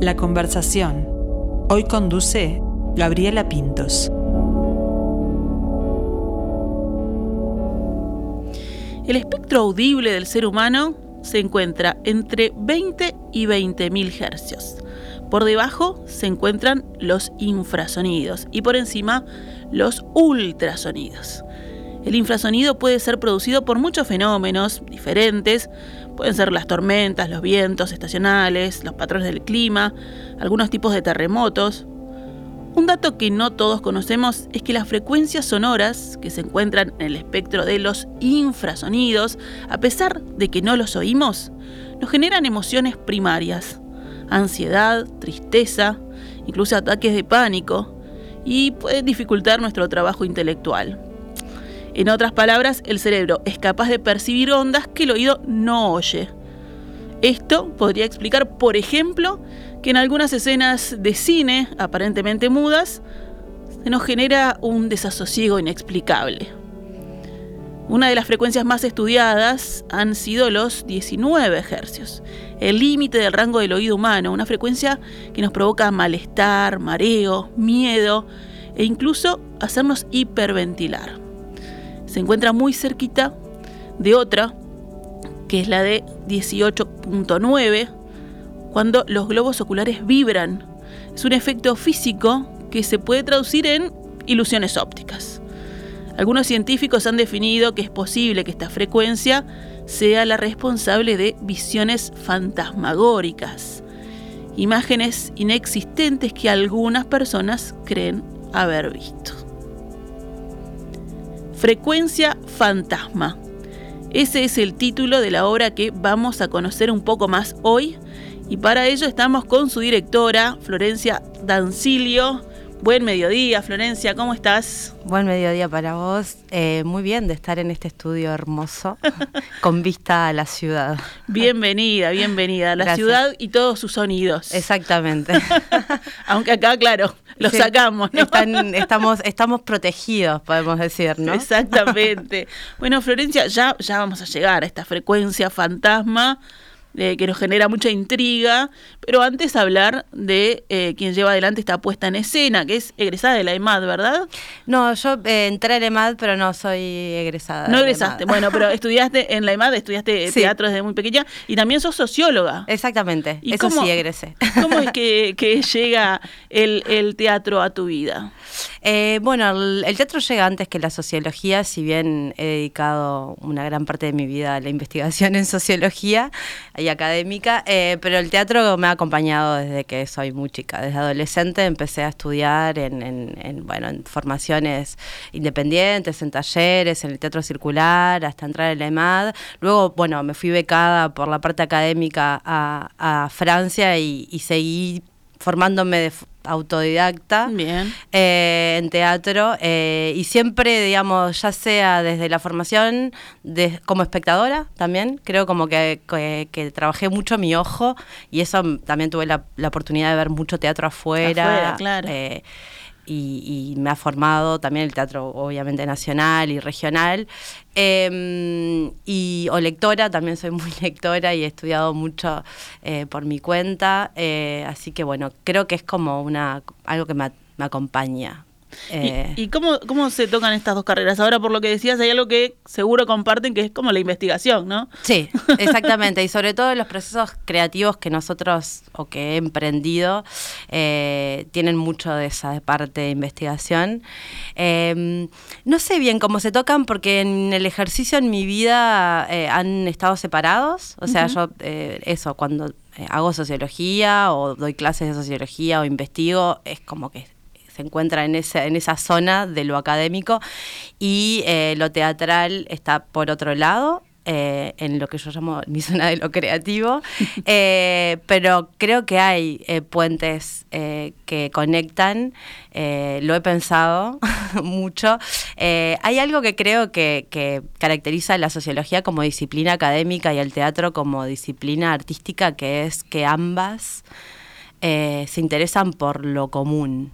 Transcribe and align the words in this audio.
La 0.00 0.16
conversación. 0.16 1.06
Hoy 1.68 1.84
conduce 1.84 2.62
Gabriela 2.96 3.50
Pintos. 3.50 4.10
El 9.06 9.16
espectro 9.16 9.60
audible 9.60 10.10
del 10.10 10.24
ser 10.24 10.46
humano 10.46 10.94
se 11.20 11.38
encuentra 11.38 11.98
entre 12.04 12.50
20 12.56 13.14
y 13.30 13.44
20 13.44 13.90
mil 13.90 14.10
hercios. 14.18 14.76
Por 15.30 15.44
debajo 15.44 16.02
se 16.06 16.26
encuentran 16.26 16.82
los 16.98 17.30
infrasonidos 17.38 18.48
y 18.50 18.62
por 18.62 18.76
encima 18.76 19.26
los 19.70 20.06
ultrasonidos. 20.14 21.44
El 22.04 22.14
infrasonido 22.14 22.78
puede 22.78 22.98
ser 22.98 23.20
producido 23.20 23.66
por 23.66 23.78
muchos 23.78 24.06
fenómenos 24.06 24.82
diferentes, 24.86 25.68
pueden 26.20 26.34
ser 26.34 26.52
las 26.52 26.66
tormentas, 26.66 27.30
los 27.30 27.40
vientos 27.40 27.92
estacionales, 27.92 28.84
los 28.84 28.92
patrones 28.92 29.26
del 29.26 29.40
clima, 29.40 29.94
algunos 30.38 30.68
tipos 30.68 30.92
de 30.92 31.00
terremotos. 31.00 31.86
Un 32.74 32.84
dato 32.84 33.16
que 33.16 33.30
no 33.30 33.52
todos 33.52 33.80
conocemos 33.80 34.46
es 34.52 34.60
que 34.62 34.74
las 34.74 34.86
frecuencias 34.86 35.46
sonoras 35.46 36.18
que 36.20 36.28
se 36.28 36.42
encuentran 36.42 36.92
en 36.98 37.06
el 37.06 37.16
espectro 37.16 37.64
de 37.64 37.78
los 37.78 38.06
infrasonidos, 38.20 39.38
a 39.70 39.80
pesar 39.80 40.20
de 40.22 40.50
que 40.50 40.60
no 40.60 40.76
los 40.76 40.94
oímos, 40.94 41.52
nos 42.02 42.10
generan 42.10 42.44
emociones 42.44 42.98
primarias, 42.98 43.80
ansiedad, 44.28 45.06
tristeza, 45.20 45.98
incluso 46.46 46.76
ataques 46.76 47.14
de 47.14 47.24
pánico, 47.24 47.96
y 48.44 48.72
pueden 48.72 49.06
dificultar 49.06 49.58
nuestro 49.58 49.88
trabajo 49.88 50.26
intelectual. 50.26 51.00
En 51.94 52.08
otras 52.08 52.32
palabras, 52.32 52.82
el 52.86 52.98
cerebro 53.00 53.42
es 53.44 53.58
capaz 53.58 53.88
de 53.88 53.98
percibir 53.98 54.52
ondas 54.52 54.86
que 54.86 55.04
el 55.04 55.10
oído 55.10 55.40
no 55.46 55.92
oye. 55.92 56.28
Esto 57.20 57.68
podría 57.76 58.04
explicar, 58.04 58.56
por 58.58 58.76
ejemplo, 58.76 59.40
que 59.82 59.90
en 59.90 59.96
algunas 59.96 60.32
escenas 60.32 60.96
de 61.00 61.14
cine, 61.14 61.68
aparentemente 61.78 62.48
mudas, 62.48 63.02
se 63.82 63.90
nos 63.90 64.02
genera 64.02 64.56
un 64.60 64.88
desasosiego 64.88 65.58
inexplicable. 65.58 66.48
Una 67.88 68.08
de 68.08 68.14
las 68.14 68.26
frecuencias 68.26 68.64
más 68.64 68.84
estudiadas 68.84 69.84
han 69.90 70.14
sido 70.14 70.48
los 70.48 70.86
19 70.86 71.62
Hz, 71.62 72.22
el 72.60 72.78
límite 72.78 73.18
del 73.18 73.32
rango 73.32 73.58
del 73.58 73.72
oído 73.72 73.96
humano, 73.96 74.32
una 74.32 74.46
frecuencia 74.46 75.00
que 75.34 75.42
nos 75.42 75.50
provoca 75.50 75.90
malestar, 75.90 76.78
mareo, 76.78 77.50
miedo 77.56 78.26
e 78.76 78.84
incluso 78.84 79.40
hacernos 79.58 80.06
hiperventilar 80.12 81.19
se 82.10 82.18
encuentra 82.18 82.52
muy 82.52 82.72
cerquita 82.72 83.32
de 84.00 84.16
otra, 84.16 84.52
que 85.46 85.60
es 85.60 85.68
la 85.68 85.84
de 85.84 86.02
18.9, 86.26 87.88
cuando 88.72 89.04
los 89.06 89.28
globos 89.28 89.60
oculares 89.60 90.04
vibran. 90.04 90.64
Es 91.14 91.24
un 91.24 91.32
efecto 91.32 91.76
físico 91.76 92.48
que 92.72 92.82
se 92.82 92.98
puede 92.98 93.22
traducir 93.22 93.64
en 93.64 93.92
ilusiones 94.26 94.76
ópticas. 94.76 95.40
Algunos 96.16 96.48
científicos 96.48 97.06
han 97.06 97.16
definido 97.16 97.76
que 97.76 97.82
es 97.82 97.90
posible 97.90 98.42
que 98.42 98.50
esta 98.50 98.70
frecuencia 98.70 99.46
sea 99.86 100.24
la 100.24 100.36
responsable 100.36 101.16
de 101.16 101.36
visiones 101.42 102.12
fantasmagóricas, 102.24 103.84
imágenes 104.56 105.32
inexistentes 105.36 106.32
que 106.32 106.50
algunas 106.50 107.04
personas 107.06 107.76
creen 107.84 108.24
haber 108.52 108.92
visto. 108.92 109.39
Frecuencia 111.60 112.38
Fantasma. 112.56 113.36
Ese 114.12 114.44
es 114.44 114.56
el 114.56 114.72
título 114.72 115.20
de 115.20 115.30
la 115.30 115.46
obra 115.46 115.74
que 115.74 115.90
vamos 115.90 116.40
a 116.40 116.48
conocer 116.48 116.90
un 116.90 117.02
poco 117.02 117.28
más 117.28 117.54
hoy 117.60 117.98
y 118.48 118.56
para 118.56 118.86
ello 118.86 119.06
estamos 119.06 119.44
con 119.44 119.68
su 119.68 119.80
directora, 119.80 120.56
Florencia 120.62 121.22
Dancilio. 121.44 122.42
Buen 122.80 123.04
mediodía, 123.04 123.60
Florencia, 123.60 124.14
¿cómo 124.14 124.32
estás? 124.32 124.94
Buen 125.04 125.26
mediodía 125.26 125.68
para 125.68 125.96
vos. 125.96 126.38
Eh, 126.50 126.82
muy 126.86 127.02
bien 127.02 127.28
de 127.28 127.34
estar 127.34 127.58
en 127.58 127.70
este 127.70 127.88
estudio 127.88 128.32
hermoso, 128.32 128.96
con 129.60 129.82
vista 129.82 130.28
a 130.28 130.32
la 130.32 130.46
ciudad. 130.46 130.98
Bienvenida, 131.26 132.08
bienvenida 132.08 132.72
a 132.72 132.76
la 132.76 132.96
ciudad 132.96 133.34
y 133.36 133.48
todos 133.48 133.78
sus 133.78 133.92
sonidos. 133.92 134.54
Exactamente. 134.54 135.34
Aunque 136.26 136.52
acá, 136.52 136.78
claro, 136.78 137.14
lo 137.40 137.50
sacamos. 137.50 138.10
¿no? 138.12 138.20
estamos, 138.74 139.20
estamos 139.24 139.62
protegidos, 139.62 140.42
podemos 140.42 140.78
decir, 140.78 141.18
¿no? 141.18 141.34
Exactamente. 141.34 142.46
Bueno, 142.78 143.02
Florencia, 143.02 143.46
ya, 143.46 143.76
ya 143.78 143.98
vamos 143.98 144.22
a 144.22 144.24
llegar 144.24 144.62
a 144.62 144.66
esta 144.66 144.84
frecuencia 144.84 145.50
fantasma 145.50 146.38
eh, 146.96 147.16
que 147.16 147.28
nos 147.28 147.38
genera 147.38 147.68
mucha 147.68 147.88
intriga, 147.88 148.68
pero 148.98 149.22
antes 149.22 149.54
hablar 149.54 150.06
de 150.10 150.64
eh, 150.68 150.96
quien 150.98 151.14
lleva 151.14 151.30
adelante 151.30 151.60
esta 151.60 151.80
puesta 151.80 152.08
en 152.08 152.16
escena, 152.16 152.66
que 152.66 152.74
es 152.74 152.94
egresada 152.96 153.34
de 153.34 153.44
la 153.44 153.54
EMAD, 153.54 153.82
¿verdad? 153.86 154.28
No, 154.66 154.92
yo 154.94 155.14
eh, 155.24 155.46
entré 155.46 155.76
en 155.76 155.82
la 155.82 155.86
EMAD, 155.86 156.16
pero 156.18 156.36
no 156.36 156.52
soy 156.52 156.80
egresada. 156.80 157.68
No 157.68 157.78
egresaste, 157.78 158.24
bueno, 158.24 158.48
pero 158.50 158.68
estudiaste 158.70 159.36
en 159.36 159.46
la 159.46 159.52
EMAD, 159.52 159.74
estudiaste 159.74 160.32
teatro 160.32 160.66
desde 160.66 160.82
muy 160.82 160.94
pequeña 160.94 161.24
y 161.46 161.54
también 161.54 161.80
sos 161.80 161.94
socióloga. 161.94 162.64
Exactamente, 162.66 163.38
¿Y 163.40 163.54
eso 163.54 163.70
sí 163.70 163.88
egresé. 163.88 164.34
¿Cómo 164.60 164.80
es 164.80 164.90
que, 164.92 165.62
llega 165.72 166.20
el, 166.48 166.82
el, 166.88 167.14
teatro 167.14 167.62
a 167.62 167.70
tu 167.70 167.84
vida? 167.84 168.32
bueno, 169.20 169.50
el, 169.86 169.96
teatro 169.96 170.18
llega 170.18 170.44
antes 170.44 170.66
que 170.66 170.80
la 170.80 170.90
sociología, 170.90 171.62
si 171.62 171.84
bien 171.84 172.34
he 172.36 172.44
dedicado 172.44 173.36
una 173.40 173.62
gran 173.64 173.84
parte 173.84 174.06
de 174.06 174.12
mi 174.12 174.26
vida 174.26 174.56
a 174.56 174.60
la 174.60 174.70
investigación 174.70 175.36
en 175.36 175.46
sociología 175.46 176.32
académica, 176.88 177.62
eh, 177.66 177.98
pero 178.00 178.18
el 178.18 178.30
teatro 178.30 178.76
me 178.76 178.86
ha 178.86 178.92
acompañado 178.92 179.56
desde 179.56 179.84
que 179.84 180.06
soy 180.06 180.32
muy 180.32 180.50
chica. 180.50 180.80
Desde 180.80 180.98
adolescente 180.98 181.64
empecé 181.64 182.02
a 182.02 182.08
estudiar 182.08 182.78
en, 182.78 183.64
bueno, 183.66 183.88
en 183.88 184.04
formaciones 184.04 184.98
independientes, 185.32 186.22
en 186.22 186.30
talleres, 186.30 187.04
en 187.04 187.12
el 187.12 187.18
teatro 187.18 187.42
circular, 187.42 188.24
hasta 188.24 188.46
entrar 188.46 188.72
en 188.72 188.78
la 188.78 188.86
EMAD. 188.86 189.34
Luego, 189.60 189.90
bueno, 189.96 190.22
me 190.22 190.34
fui 190.34 190.50
becada 190.50 191.14
por 191.14 191.28
la 191.28 191.40
parte 191.40 191.62
académica 191.62 192.40
a, 192.44 193.28
Francia 193.30 193.98
y, 193.98 194.28
y 194.30 194.40
seguí 194.40 195.02
formándome 195.38 195.98
de 195.98 196.12
autodidacta 196.44 197.50
eh, 198.12 198.78
en 198.82 198.90
teatro 198.90 199.56
eh, 199.60 200.12
y 200.16 200.24
siempre, 200.24 200.82
digamos, 200.82 201.40
ya 201.42 201.52
sea 201.52 202.02
desde 202.02 202.28
la 202.28 202.38
formación 202.38 203.12
de, 203.42 203.80
como 203.84 204.02
espectadora 204.02 204.66
también, 204.76 205.20
creo 205.22 205.46
como 205.46 205.66
que, 205.66 206.00
que, 206.06 206.70
trabajé 206.72 207.08
mucho 207.08 207.38
mi 207.38 207.54
ojo 207.54 207.96
y 208.30 208.40
eso 208.40 208.62
también 208.84 209.10
tuve 209.10 209.26
la, 209.26 209.44
la 209.56 209.68
oportunidad 209.68 210.10
de 210.10 210.16
ver 210.16 210.30
mucho 210.30 210.58
teatro 210.58 210.86
afuera. 210.86 211.74
claro. 211.76 212.08
Eh, 212.08 212.42
y, 213.10 213.74
me 213.76 213.90
ha 213.90 213.96
formado 213.96 214.60
también 214.60 214.84
el 214.86 214.94
teatro 214.94 215.28
obviamente 215.28 215.86
nacional 215.86 216.50
y 216.50 216.60
regional. 216.60 217.26
Em, 217.74 218.92
y, 219.04 219.48
o 219.50 219.60
lectora, 219.60 220.10
también 220.10 220.36
soy 220.36 220.50
muy 220.50 220.70
lectora 220.80 221.34
y 221.34 221.42
he 221.44 221.46
estudiado 221.46 221.94
mucho 221.94 222.44
eh, 222.82 223.06
por 223.06 223.24
mi 223.24 223.38
cuenta. 223.40 224.12
Eh, 224.16 224.64
así 224.68 224.92
que 224.92 225.04
bueno, 225.04 225.32
creo 225.44 225.66
que 225.66 225.74
es 225.74 225.82
como 225.82 226.22
una 226.22 226.62
algo 226.84 227.06
que 227.06 227.14
me, 227.14 227.32
me 227.56 227.64
acompaña 227.64 228.44
eh, 228.90 229.32
¿Y, 229.36 229.48
cómo, 229.48 229.80
cómo 229.86 230.10
se 230.10 230.28
tocan 230.28 230.52
estas 230.52 230.74
dos 230.74 230.84
carreras? 230.84 231.20
Ahora, 231.20 231.38
por 231.40 231.50
lo 231.50 231.60
que 231.60 231.68
decías, 231.68 231.98
hay 232.00 232.10
algo 232.10 232.28
que 232.28 232.56
seguro 232.64 233.06
comparten 233.06 233.54
que 233.54 233.62
es 233.62 233.70
como 233.70 233.92
la 233.92 233.98
investigación, 233.98 234.68
¿no? 234.68 234.88
Sí, 235.02 235.28
exactamente. 235.58 236.22
y 236.22 236.28
sobre 236.28 236.54
todo 236.54 236.74
los 236.74 236.86
procesos 236.86 237.32
creativos 237.44 237.96
que 237.96 238.10
nosotros 238.10 238.82
o 238.92 239.06
que 239.06 239.34
he 239.34 239.36
emprendido 239.36 240.24
eh, 240.68 241.46
tienen 241.52 241.76
mucho 241.76 242.12
de 242.12 242.26
esa 242.26 242.60
parte 242.60 243.02
de 243.02 243.10
investigación. 243.10 244.02
Em, 244.54 245.28
no 245.64 245.78
sé 245.78 245.98
bien 245.98 246.18
cómo 246.18 246.40
se 246.40 246.52
tocan 246.52 246.84
porque 246.84 247.20
en 247.20 247.52
el 247.52 247.66
ejercicio 247.66 248.18
en 248.18 248.30
mi 248.30 248.46
vida 248.46 249.26
eh, 249.30 249.48
han 249.48 249.88
estado 249.88 250.16
separados. 250.16 250.96
O 251.00 251.06
sea, 251.06 251.26
yo, 251.26 251.50
eso, 251.60 252.34
cuando 252.34 252.74
hago 253.08 253.32
sociología 253.32 254.32
o 254.32 254.54
doy 254.54 254.74
clases 254.74 255.08
de 255.08 255.14
sociología 255.14 255.80
o 255.80 255.84
investigo, 255.84 256.60
es 256.64 256.80
como 256.80 257.10
que 257.10 257.26
se 257.80 257.86
encuentra 257.86 258.26
en 258.26 258.34
esa, 258.34 258.66
en 258.66 258.76
esa 258.76 258.96
zona 258.96 259.46
de 259.46 259.64
lo 259.64 259.78
académico 259.78 260.40
y 260.98 261.42
eh, 261.46 261.74
lo 261.78 261.90
teatral 261.90 262.66
está 262.68 263.04
por 263.04 263.30
otro 263.30 263.54
lado. 263.54 264.02
Eh, 264.26 264.74
en 264.76 264.98
lo 264.98 265.08
que 265.08 265.16
yo 265.16 265.30
llamo 265.30 265.62
mi 265.66 265.80
zona 265.80 266.08
de 266.08 266.18
lo 266.18 266.30
creativo, 266.30 267.00
eh, 267.46 268.18
pero 268.26 268.68
creo 268.76 269.06
que 269.06 269.18
hay 269.18 269.64
puentes 269.88 270.66
que 270.70 271.50
conectan, 271.54 272.34
lo 272.74 273.34
he 273.34 273.40
pensado 273.40 274.18
mucho. 274.62 275.18
hay 275.56 276.18
algo 276.18 276.42
que 276.42 276.54
creo 276.54 276.92
que, 276.92 277.26
que, 277.30 277.62
caracteriza 277.78 278.34
a 278.34 278.38
la 278.38 278.50
sociología 278.50 279.00
como 279.02 279.22
disciplina 279.22 279.72
académica 279.72 280.34
y 280.34 280.38
el 280.38 280.52
teatro 280.52 280.92
como 280.92 281.24
disciplina 281.24 281.94
artística, 281.94 282.54
que 282.56 282.84
es 282.84 283.02
que 283.02 283.24
ambas 283.24 284.04
se 284.82 285.40
interesan 285.40 285.92
por 285.94 286.26
lo 286.26 286.48
común 286.48 287.10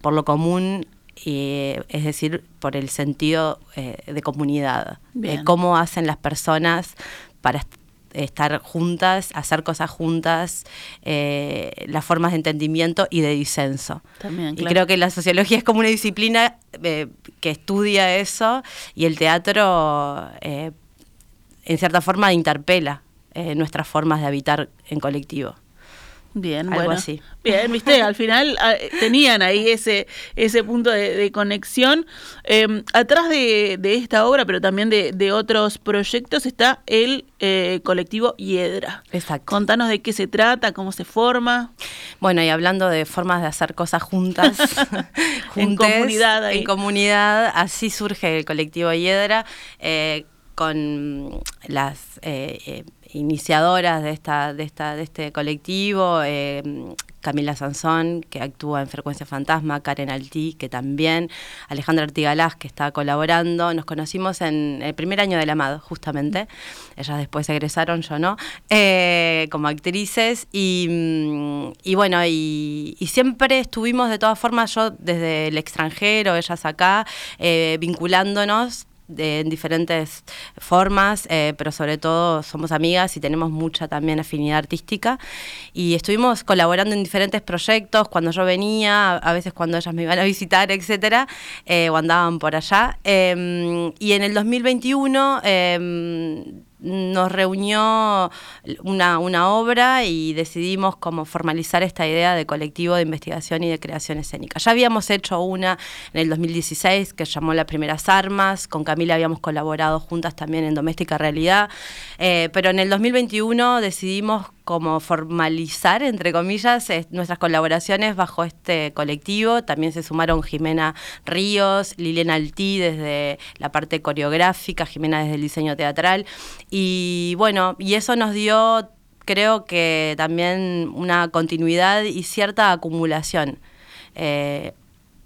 por 0.00 0.12
lo 0.12 0.24
común, 0.24 0.86
es 1.24 2.04
decir, 2.04 2.44
por 2.60 2.76
el 2.76 2.88
sentido 2.88 3.60
eh, 3.76 3.98
de 4.06 4.22
comunidad, 4.22 4.98
de 5.12 5.44
cómo 5.44 5.76
hacen 5.76 6.06
las 6.06 6.16
personas 6.16 6.94
para 7.40 7.66
estar 8.12 8.58
juntas, 8.58 9.30
hacer 9.34 9.62
cosas 9.62 9.90
juntas, 9.90 10.64
eh, 11.02 11.84
las 11.86 12.04
formas 12.04 12.32
de 12.32 12.36
entendimiento 12.36 13.06
y 13.10 13.20
de 13.20 13.30
disenso. 13.30 14.02
También, 14.18 14.54
Y 14.58 14.64
creo 14.64 14.86
que 14.86 14.96
la 14.96 15.10
sociología 15.10 15.58
es 15.58 15.64
como 15.64 15.80
una 15.80 15.88
disciplina 15.88 16.56
eh, 16.82 17.08
que 17.40 17.50
estudia 17.50 18.16
eso 18.16 18.62
y 18.94 19.04
el 19.04 19.18
teatro, 19.18 20.28
eh, 20.40 20.72
en 21.64 21.78
cierta 21.78 22.00
forma, 22.00 22.32
interpela 22.32 23.02
nuestras 23.54 23.86
formas 23.86 24.20
de 24.20 24.26
habitar 24.26 24.68
en 24.88 24.98
colectivo. 24.98 25.54
Bien, 26.32 26.68
Algo 26.68 26.76
bueno. 26.76 26.92
Así. 26.92 27.20
Bien, 27.42 27.72
viste, 27.72 28.02
al 28.02 28.14
final 28.14 28.56
ah, 28.60 28.74
tenían 29.00 29.42
ahí 29.42 29.68
ese, 29.68 30.06
ese 30.36 30.62
punto 30.62 30.90
de, 30.90 31.30
conexión. 31.32 32.06
Em, 32.44 32.84
atrás 32.92 33.28
de, 33.28 33.78
esta 33.82 34.26
obra, 34.26 34.44
pero 34.44 34.60
también 34.60 34.90
de, 34.90 35.32
otros 35.32 35.78
proyectos, 35.78 36.46
está 36.46 36.82
el 36.86 37.24
eh, 37.40 37.80
colectivo 37.82 38.36
Hiedra. 38.36 39.02
Exacto. 39.10 39.46
Contanos 39.46 39.88
de 39.88 40.02
qué 40.02 40.12
se 40.12 40.28
trata, 40.28 40.72
cómo 40.72 40.92
se 40.92 41.04
forma. 41.04 41.72
Bueno, 42.20 42.42
y 42.42 42.48
hablando 42.48 42.88
de 42.88 43.06
formas 43.06 43.42
de 43.42 43.48
hacer 43.48 43.74
cosas 43.74 44.02
juntas, 44.02 44.58
en 45.56 45.74
comunidad. 45.74 46.52
En 46.52 46.64
comunidad, 46.64 47.50
así 47.54 47.90
surge 47.90 48.38
el 48.38 48.44
colectivo 48.44 48.92
Hiedra. 48.92 49.46
Eh, 49.80 50.26
con 50.54 51.40
las 51.68 52.20
eh, 52.20 52.84
iniciadoras 53.12 54.02
de, 54.02 54.10
esta, 54.10 54.54
de, 54.54 54.62
esta, 54.62 54.96
de 54.96 55.02
este 55.02 55.32
colectivo, 55.32 56.22
eh, 56.24 56.62
Camila 57.20 57.54
Sansón, 57.54 58.22
que 58.22 58.40
actúa 58.40 58.80
en 58.80 58.88
Frecuencia 58.88 59.26
Fantasma, 59.26 59.80
Karen 59.80 60.10
Altí, 60.10 60.54
que 60.54 60.68
también, 60.68 61.30
Alejandra 61.68 62.04
Artigalás, 62.04 62.56
que 62.56 62.66
está 62.66 62.92
colaborando. 62.92 63.74
Nos 63.74 63.84
conocimos 63.84 64.40
en 64.40 64.80
el 64.82 64.94
primer 64.94 65.20
año 65.20 65.38
del 65.38 65.50
Amado, 65.50 65.80
justamente. 65.80 66.48
Ellas 66.96 67.18
después 67.18 67.48
egresaron, 67.48 68.02
yo 68.02 68.18
no, 68.18 68.36
eh, 68.70 69.48
como 69.50 69.68
actrices. 69.68 70.48
Y, 70.52 70.86
mm, 70.88 71.72
y 71.82 71.94
bueno, 71.94 72.24
y, 72.24 72.96
siempre 73.10 73.58
estuvimos 73.58 74.08
de 74.08 74.18
todas 74.18 74.38
formas, 74.38 74.74
yo 74.74 74.90
desde 74.90 75.48
el 75.48 75.58
extranjero, 75.58 76.36
ellas 76.36 76.64
acá, 76.64 77.06
eh, 77.38 77.76
vinculándonos 77.80 78.86
en 79.16 79.48
diferentes 79.48 80.24
formas, 80.58 81.26
eh, 81.30 81.54
pero 81.56 81.72
sobre 81.72 81.98
todo 81.98 82.42
somos 82.42 82.72
amigas 82.72 83.16
y 83.16 83.20
tenemos 83.20 83.50
mucha 83.50 83.88
también 83.88 84.20
afinidad 84.20 84.58
artística. 84.58 85.18
Y 85.72 85.94
estuvimos 85.94 86.44
colaborando 86.44 86.94
en 86.94 87.02
diferentes 87.02 87.42
proyectos 87.42 88.08
cuando 88.08 88.30
yo 88.30 88.44
venía, 88.44 89.16
a 89.16 89.32
veces 89.32 89.52
cuando 89.52 89.76
ellas 89.76 89.94
me 89.94 90.02
iban 90.02 90.18
a 90.18 90.24
visitar, 90.24 90.70
etcétera, 90.70 91.26
eh, 91.66 91.90
o 91.90 91.96
andaban 91.96 92.38
por 92.38 92.56
allá. 92.56 92.98
Em, 93.04 93.92
y 93.98 94.12
en 94.12 94.22
el 94.22 94.34
2021 94.34 95.40
nos 96.80 97.30
reunió 97.30 98.30
una, 98.82 99.18
una, 99.18 99.48
obra 99.50 100.04
y 100.04 100.32
decidimos 100.32 100.96
como 100.96 101.24
formalizar 101.24 101.82
esta 101.82 102.06
idea 102.06 102.34
de 102.34 102.46
colectivo 102.46 102.94
de 102.94 103.02
investigación 103.02 103.62
y 103.64 103.68
de 103.68 103.78
creación 103.78 104.18
escénica. 104.18 104.58
Ya 104.58 104.70
habíamos 104.70 105.10
hecho 105.10 105.40
una 105.40 105.78
en 106.12 106.20
el 106.20 106.28
2016 106.30 107.12
que 107.12 107.24
llamó 107.24 107.54
Las 107.54 107.66
Primeras 107.66 108.08
Armas, 108.08 108.68
con 108.68 108.84
Camila 108.84 109.14
habíamos 109.14 109.40
colaborado 109.40 110.00
juntas 110.00 110.34
también 110.34 110.64
en 110.64 110.74
Doméstica 110.74 111.18
Realidad, 111.18 111.68
eh, 112.18 112.48
pero 112.52 112.70
en 112.70 112.78
el 112.78 112.88
2021 112.88 113.80
decidimos 113.80 114.46
como 114.70 115.00
formalizar, 115.00 116.00
entre 116.04 116.32
comillas, 116.32 116.86
nuestras 117.10 117.40
colaboraciones 117.40 118.14
bajo 118.14 118.44
este 118.44 118.92
colectivo. 118.94 119.64
También 119.64 119.92
se 119.92 120.04
sumaron 120.04 120.44
Jimena 120.44 120.94
Ríos, 121.26 121.94
Liliana 121.96 122.34
Altí 122.34 122.78
desde 122.78 123.40
la 123.58 123.72
parte 123.72 124.00
coreográfica, 124.00 124.86
Jimena 124.86 125.24
desde 125.24 125.34
el 125.34 125.40
diseño 125.40 125.76
teatral. 125.76 126.24
Y 126.70 127.34
bueno, 127.36 127.74
y 127.80 127.94
eso 127.94 128.14
nos 128.14 128.32
dio, 128.32 128.90
creo 129.24 129.64
que 129.64 130.14
también 130.16 130.92
una 130.94 131.26
continuidad 131.32 132.04
y 132.04 132.22
cierta 132.22 132.70
acumulación. 132.70 133.58
Eh, 134.14 134.72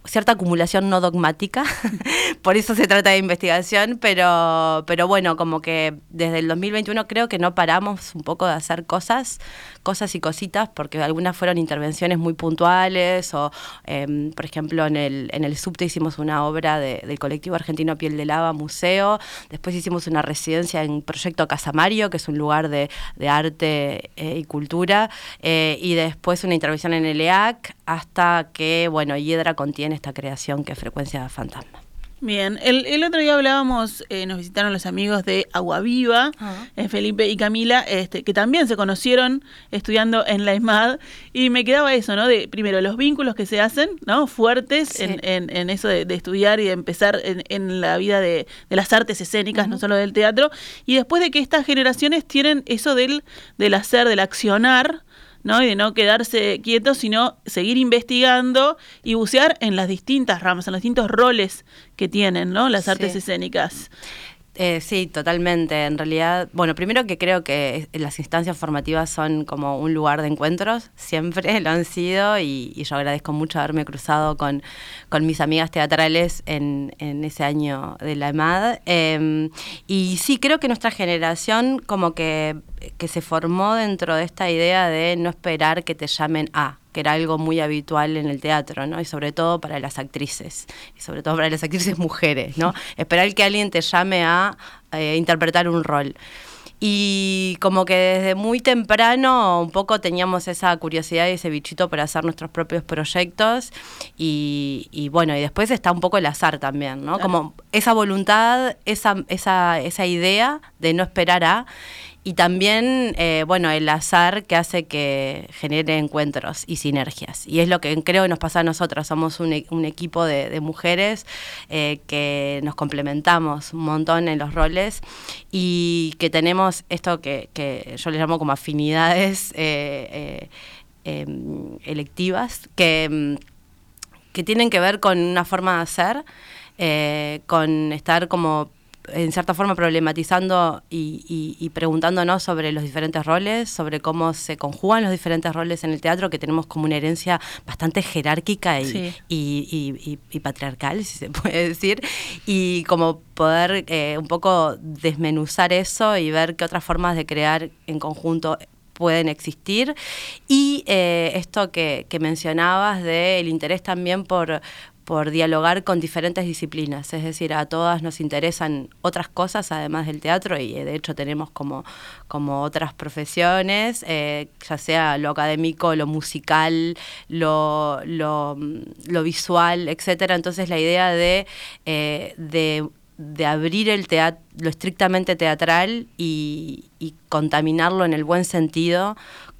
cierta 0.06 0.32
acumulación 0.32 0.90
no 0.90 1.00
dogmática, 1.00 1.64
por 2.42 2.56
eso 2.56 2.74
se 2.74 2.86
trata 2.86 3.10
de 3.10 3.18
investigación, 3.18 3.98
pero, 4.00 4.84
pero 4.86 5.08
bueno, 5.08 5.36
como 5.36 5.62
que 5.62 5.94
desde 6.10 6.40
el 6.40 6.48
2021 6.48 7.08
creo 7.08 7.28
que 7.28 7.38
no 7.38 7.54
paramos 7.54 8.14
un 8.14 8.22
poco 8.22 8.46
de 8.46 8.52
hacer 8.52 8.84
cosas, 8.84 9.40
cosas 9.82 10.14
y 10.14 10.20
cositas, 10.20 10.68
porque 10.68 11.02
algunas 11.02 11.36
fueron 11.36 11.56
intervenciones 11.56 12.18
muy 12.18 12.34
puntuales, 12.34 13.32
o 13.32 13.50
em, 13.84 14.30
por 14.32 14.44
ejemplo 14.44 14.86
en 14.86 14.96
el, 14.96 15.30
en 15.32 15.44
el 15.44 15.56
subte 15.56 15.86
hicimos 15.86 16.18
una 16.18 16.44
obra 16.44 16.78
del 16.78 17.18
colectivo 17.18 17.56
argentino 17.56 17.96
Piel 17.96 18.16
de 18.18 18.26
Lava 18.26 18.52
Museo, 18.52 19.18
después 19.48 19.74
hicimos 19.74 20.06
una 20.06 20.20
residencia 20.20 20.82
en 20.82 21.00
Proyecto 21.00 21.48
Casamario, 21.48 22.10
que 22.10 22.18
es 22.18 22.28
un 22.28 22.36
lugar 22.36 22.68
de, 22.68 22.90
arte 23.26 24.10
eh, 24.16 24.38
y 24.38 24.44
cultura, 24.44 25.10
eh, 25.40 25.78
y 25.80 25.94
después 25.94 26.44
una 26.44 26.54
intervención 26.54 26.92
en 26.92 27.06
el 27.06 27.20
EAC, 27.22 27.74
hasta 27.86 28.50
que, 28.52 28.88
bueno, 28.90 29.16
Hiedra 29.16 29.54
contiene 29.54 29.94
esta 29.94 30.12
creación 30.12 30.64
que 30.64 30.73
es 30.73 30.79
Frecuencia 30.79 31.29
Fantasma. 31.29 31.81
Bien, 32.25 32.58
el, 32.62 33.05
otro 33.05 33.20
día 33.20 33.35
hablábamos, 33.35 34.02
eh, 34.08 34.25
nos 34.25 34.38
visitaron 34.38 34.73
los 34.73 34.87
amigos 34.87 35.25
de 35.25 35.46
Agua 35.52 35.81
Viva, 35.81 36.31
ah. 36.38 36.67
eh, 36.75 36.88
Felipe 36.88 37.29
y 37.29 37.37
Camila, 37.37 37.81
este, 37.81 38.23
que 38.23 38.32
también 38.32 38.67
se 38.67 38.76
conocieron 38.76 39.44
estudiando 39.73 40.26
en 40.26 40.46
la 40.46 40.55
ESMAD, 40.55 41.00
y 41.35 41.50
me 41.50 41.67
quedaba 41.67 41.93
eso, 41.93 42.17
¿no? 42.17 42.26
De 42.26 42.49
primero 42.49 42.81
los 42.81 42.96
vínculos 42.96 43.35
que 43.35 43.44
se 43.44 43.61
hacen, 43.61 43.91
¿no? 44.06 44.26
Fuertes 44.26 45.00
en, 45.00 45.20
en, 45.23 45.69
eso 45.69 45.88
de, 45.88 46.06
estudiar 46.08 46.61
y 46.61 46.64
de 46.64 46.73
empezar 46.73 47.20
en, 47.23 47.82
la 47.82 47.99
vida 47.99 48.20
de, 48.20 48.47
las 48.70 48.90
artes 48.94 49.20
escénicas, 49.20 49.69
no 49.69 49.79
solo 49.79 49.94
del 49.94 50.14
teatro, 50.14 50.50
y 50.87 50.94
después 50.94 51.23
de 51.23 51.31
que 51.31 51.40
estas 51.40 51.67
generaciones 51.67 52.25
tienen 52.25 52.62
eso 52.64 52.94
del, 52.94 53.23
del 53.58 53.75
hacer, 53.75 54.08
del 54.08 54.20
accionar, 54.20 55.03
¿no? 55.44 55.62
Y 55.62 55.67
de 55.67 55.76
no 55.76 55.94
quedarse 55.94 56.61
quietos, 56.62 56.99
sino 56.99 57.37
seguir 57.46 57.76
investigando 57.76 58.76
y 59.05 59.14
bucear 59.14 59.56
en 59.61 59.76
las 59.76 59.87
distintas 59.87 60.43
ramas, 60.43 60.67
en 60.67 60.73
los 60.73 60.81
distintos 60.81 61.08
roles 61.11 61.64
que 61.96 62.08
tienen, 62.08 62.52
¿no? 62.52 62.69
Las 62.69 62.88
artes 62.88 63.14
escénicas. 63.14 63.91
Eh, 64.56 64.80
sí, 64.80 65.08
totalmente. 65.08 65.84
En 65.84 65.98
realidad, 65.98 66.48
bueno, 66.52 66.76
primero 66.76 67.06
que 67.06 67.18
creo 67.18 67.42
que 67.42 67.88
las 67.92 68.18
instancias 68.20 68.56
formativas 68.56 69.10
son 69.10 69.44
como 69.44 69.80
un 69.80 69.94
lugar 69.94 70.22
de 70.22 70.28
encuentros, 70.28 70.90
siempre 70.94 71.60
lo 71.60 71.70
han 71.70 71.84
sido 71.84 72.38
y, 72.38 72.72
yo 72.84 72.96
agradezco 72.96 73.32
mucho 73.32 73.58
haberme 73.58 73.84
cruzado 73.84 74.36
con, 74.36 74.62
con 75.08 75.26
mis 75.26 75.40
amigas 75.40 75.70
teatrales 75.70 76.42
en, 76.46 76.94
en, 76.98 77.24
ese 77.24 77.42
año 77.42 77.96
de 77.98 78.14
la 78.14 78.28
EMAD. 78.28 78.78
Em, 78.86 79.50
y 79.86 80.18
sí, 80.18 80.38
creo 80.38 80.61
que 80.61 80.68
nuestra 80.68 80.90
generación 80.90 81.80
como 81.80 82.14
que, 82.14 82.56
que 82.99 83.08
se 83.08 83.23
formó 83.23 83.75
dentro 83.75 84.14
de 84.14 84.25
esta 84.25 84.50
idea 84.50 84.88
de 84.88 85.16
no 85.16 85.30
esperar 85.30 85.82
que 85.82 85.94
te 85.94 86.06
llamen 86.06 86.49
a 86.52 86.78
que 86.94 87.00
era 87.00 87.12
algo 87.12 87.36
muy 87.36 87.60
habitual 87.60 88.16
en 88.16 88.28
el 88.28 88.40
teatro, 88.40 88.86
¿no? 88.86 89.00
Y 89.00 89.04
sobre 89.04 89.32
todo 89.32 89.60
para 89.60 89.80
las 89.80 89.98
actrices, 89.98 90.66
y 90.96 91.00
sobre 91.00 91.22
todo 91.22 91.34
para 91.36 91.50
las 91.50 91.62
actrices 91.62 91.98
mujeres, 91.98 92.56
¿no? 92.56 92.72
Esperar 92.96 93.34
que 93.34 93.42
alguien 93.42 93.70
te 93.70 93.82
llame 93.82 94.24
a 94.24 94.56
eh, 94.92 95.16
interpretar 95.16 95.68
un 95.68 95.84
rol. 95.84 96.14
Y 96.80 97.56
como 97.60 97.84
que 97.84 97.94
desde 97.94 98.34
muy 98.34 98.60
temprano 98.60 99.62
un 99.62 99.70
poco 99.70 100.00
teníamos 100.00 100.48
esa 100.48 100.76
curiosidad 100.76 101.28
y 101.28 101.30
ese 101.30 101.48
bichito 101.48 101.88
para 101.88 102.02
hacer 102.02 102.24
nuestros 102.24 102.50
propios 102.50 102.82
proyectos. 102.82 103.72
Y, 104.16 105.08
bueno, 105.10 105.36
y 105.36 105.40
después 105.40 105.70
está 105.70 105.92
un 105.92 106.00
poco 106.00 106.18
el 106.18 106.26
azar 106.26 106.58
también, 106.58 107.04
¿no? 107.04 107.18
Como 107.18 107.54
esa 107.72 107.92
voluntad, 107.92 108.76
esa, 108.84 109.16
esa, 109.28 109.80
esa 109.80 110.06
idea 110.06 110.60
de 110.78 110.92
no 110.92 111.02
esperar 111.02 111.42
a 111.44 111.66
y 112.26 112.33
también, 112.33 113.14
eh, 113.19 113.45
bueno, 113.47 113.71
el 113.71 113.87
azar 113.87 114.45
que 114.45 114.57
hace 114.57 114.87
que 114.87 115.47
genere 115.52 115.99
encuentros 115.99 116.64
y 116.66 116.76
sinergias. 116.76 117.47
Y 117.47 117.61
es 117.61 117.69
lo 117.69 117.83
que 117.83 118.02
creo 118.02 118.23
que 118.23 118.31
nos 118.31 118.38
pasa 118.38 118.61
a 118.61 118.62
nosotras. 118.62 119.07
Somos 119.07 119.40
un, 119.40 119.52
e-, 119.52 119.66
equipo 119.87 120.25
de, 120.25 120.59
mujeres 120.61 121.26
eh, 121.69 122.00
que 122.07 122.61
nos 122.64 122.75
complementamos 122.75 123.75
un 123.75 123.81
montón 123.81 124.28
en 124.28 124.38
los 124.38 124.54
roles 124.54 125.02
y 125.52 126.14
que 126.19 126.31
tenemos 126.31 126.85
esto 126.88 127.21
que, 127.21 127.50
yo 127.99 128.11
le 128.11 128.19
llamo 128.19 128.38
como 128.38 128.52
afinidades 128.52 129.52
eh, 129.54 130.49
em, 131.04 131.78
electivas, 131.85 132.71
que, 132.75 133.37
que 134.33 134.43
tienen 134.43 134.71
que 134.71 134.81
ver 134.81 134.99
con 134.99 135.19
una 135.19 135.45
forma 135.45 135.76
de 135.76 135.83
hacer, 135.83 136.25
con 137.47 137.93
estar 137.93 138.28
como 138.28 138.71
en 139.08 139.32
cierta 139.32 139.54
forma 139.54 139.75
problematizando 139.75 140.82
y, 140.90 141.70
preguntándonos 141.75 142.42
sobre 142.42 142.73
los 142.73 142.82
diferentes 142.82 143.25
roles, 143.25 143.68
sobre 143.68 144.00
cómo 144.00 144.32
se 144.34 144.56
conjugan 144.56 145.02
los 145.02 145.12
diferentes 145.12 145.52
roles 145.52 145.84
en 145.84 145.90
el 145.90 146.00
teatro, 146.00 146.30
que 146.30 146.38
tenemos 146.38 146.66
como 146.66 146.87
una 146.87 146.96
herencia 146.96 147.40
bastante 147.66 148.02
jerárquica 148.02 148.80
y, 148.80 150.18
patriarcal, 150.42 151.04
si 151.04 151.18
se 151.18 151.30
puede 151.30 151.68
decir, 151.68 152.00
y 152.46 152.84
como 152.84 153.20
poder 153.34 153.84
eh, 153.88 154.16
un 154.18 154.26
poco 154.26 154.76
desmenuzar 154.78 155.73
eso 155.73 156.16
y 156.16 156.30
ver 156.30 156.56
qué 156.56 156.64
otras 156.64 156.84
formas 156.84 157.16
de 157.16 157.26
crear 157.26 157.70
en 157.87 157.99
conjunto 157.99 158.58
pueden 158.94 159.28
existir. 159.28 159.94
Y 160.49 160.84
eh, 160.87 161.32
esto 161.34 161.70
que, 161.70 162.06
mencionabas 162.20 163.02
del 163.02 163.49
interés 163.49 163.82
también 163.82 164.25
por, 164.25 164.62
por 165.04 165.30
dialogar 165.30 165.84
con 165.84 166.00
diferentes 166.00 166.44
disciplinas, 166.44 167.12
es 167.12 167.23
decir, 167.23 167.52
a 167.54 167.66
todas 167.66 168.02
nos 168.02 168.20
interesan 168.20 168.88
otras 169.02 169.28
cosas 169.28 169.70
además 169.73 170.06
del 170.06 170.20
teatro 170.20 170.58
y 170.58 170.73
de 170.73 170.94
hecho 170.94 171.14
tenemos 171.14 171.50
como, 171.50 171.84
como 172.28 172.62
otras 172.62 172.92
profesiones, 172.94 174.04
eh, 174.08 174.49
ya 174.68 174.78
sea 174.78 175.18
lo 175.18 175.30
académico, 175.30 175.94
lo 175.94 176.06
musical, 176.06 176.96
lo, 177.28 178.00
lo, 178.04 178.56
visual, 179.23 179.88
etcétera. 179.88 180.34
Entonces 180.34 180.68
la 180.68 180.78
idea 180.78 181.11
de, 181.11 181.46
eh, 181.87 182.34
de 182.37 182.88
de 183.16 183.46
abrir 183.46 183.88
el 183.88 184.08
teatro, 184.08 184.42
lo 184.58 184.68
estrictamente 184.68 185.37
teatral 185.37 186.06
y, 186.16 186.90
contaminarlo 187.28 188.04
en 188.04 188.12
el 188.14 188.23
buen 188.23 188.44
sentido 188.44 189.16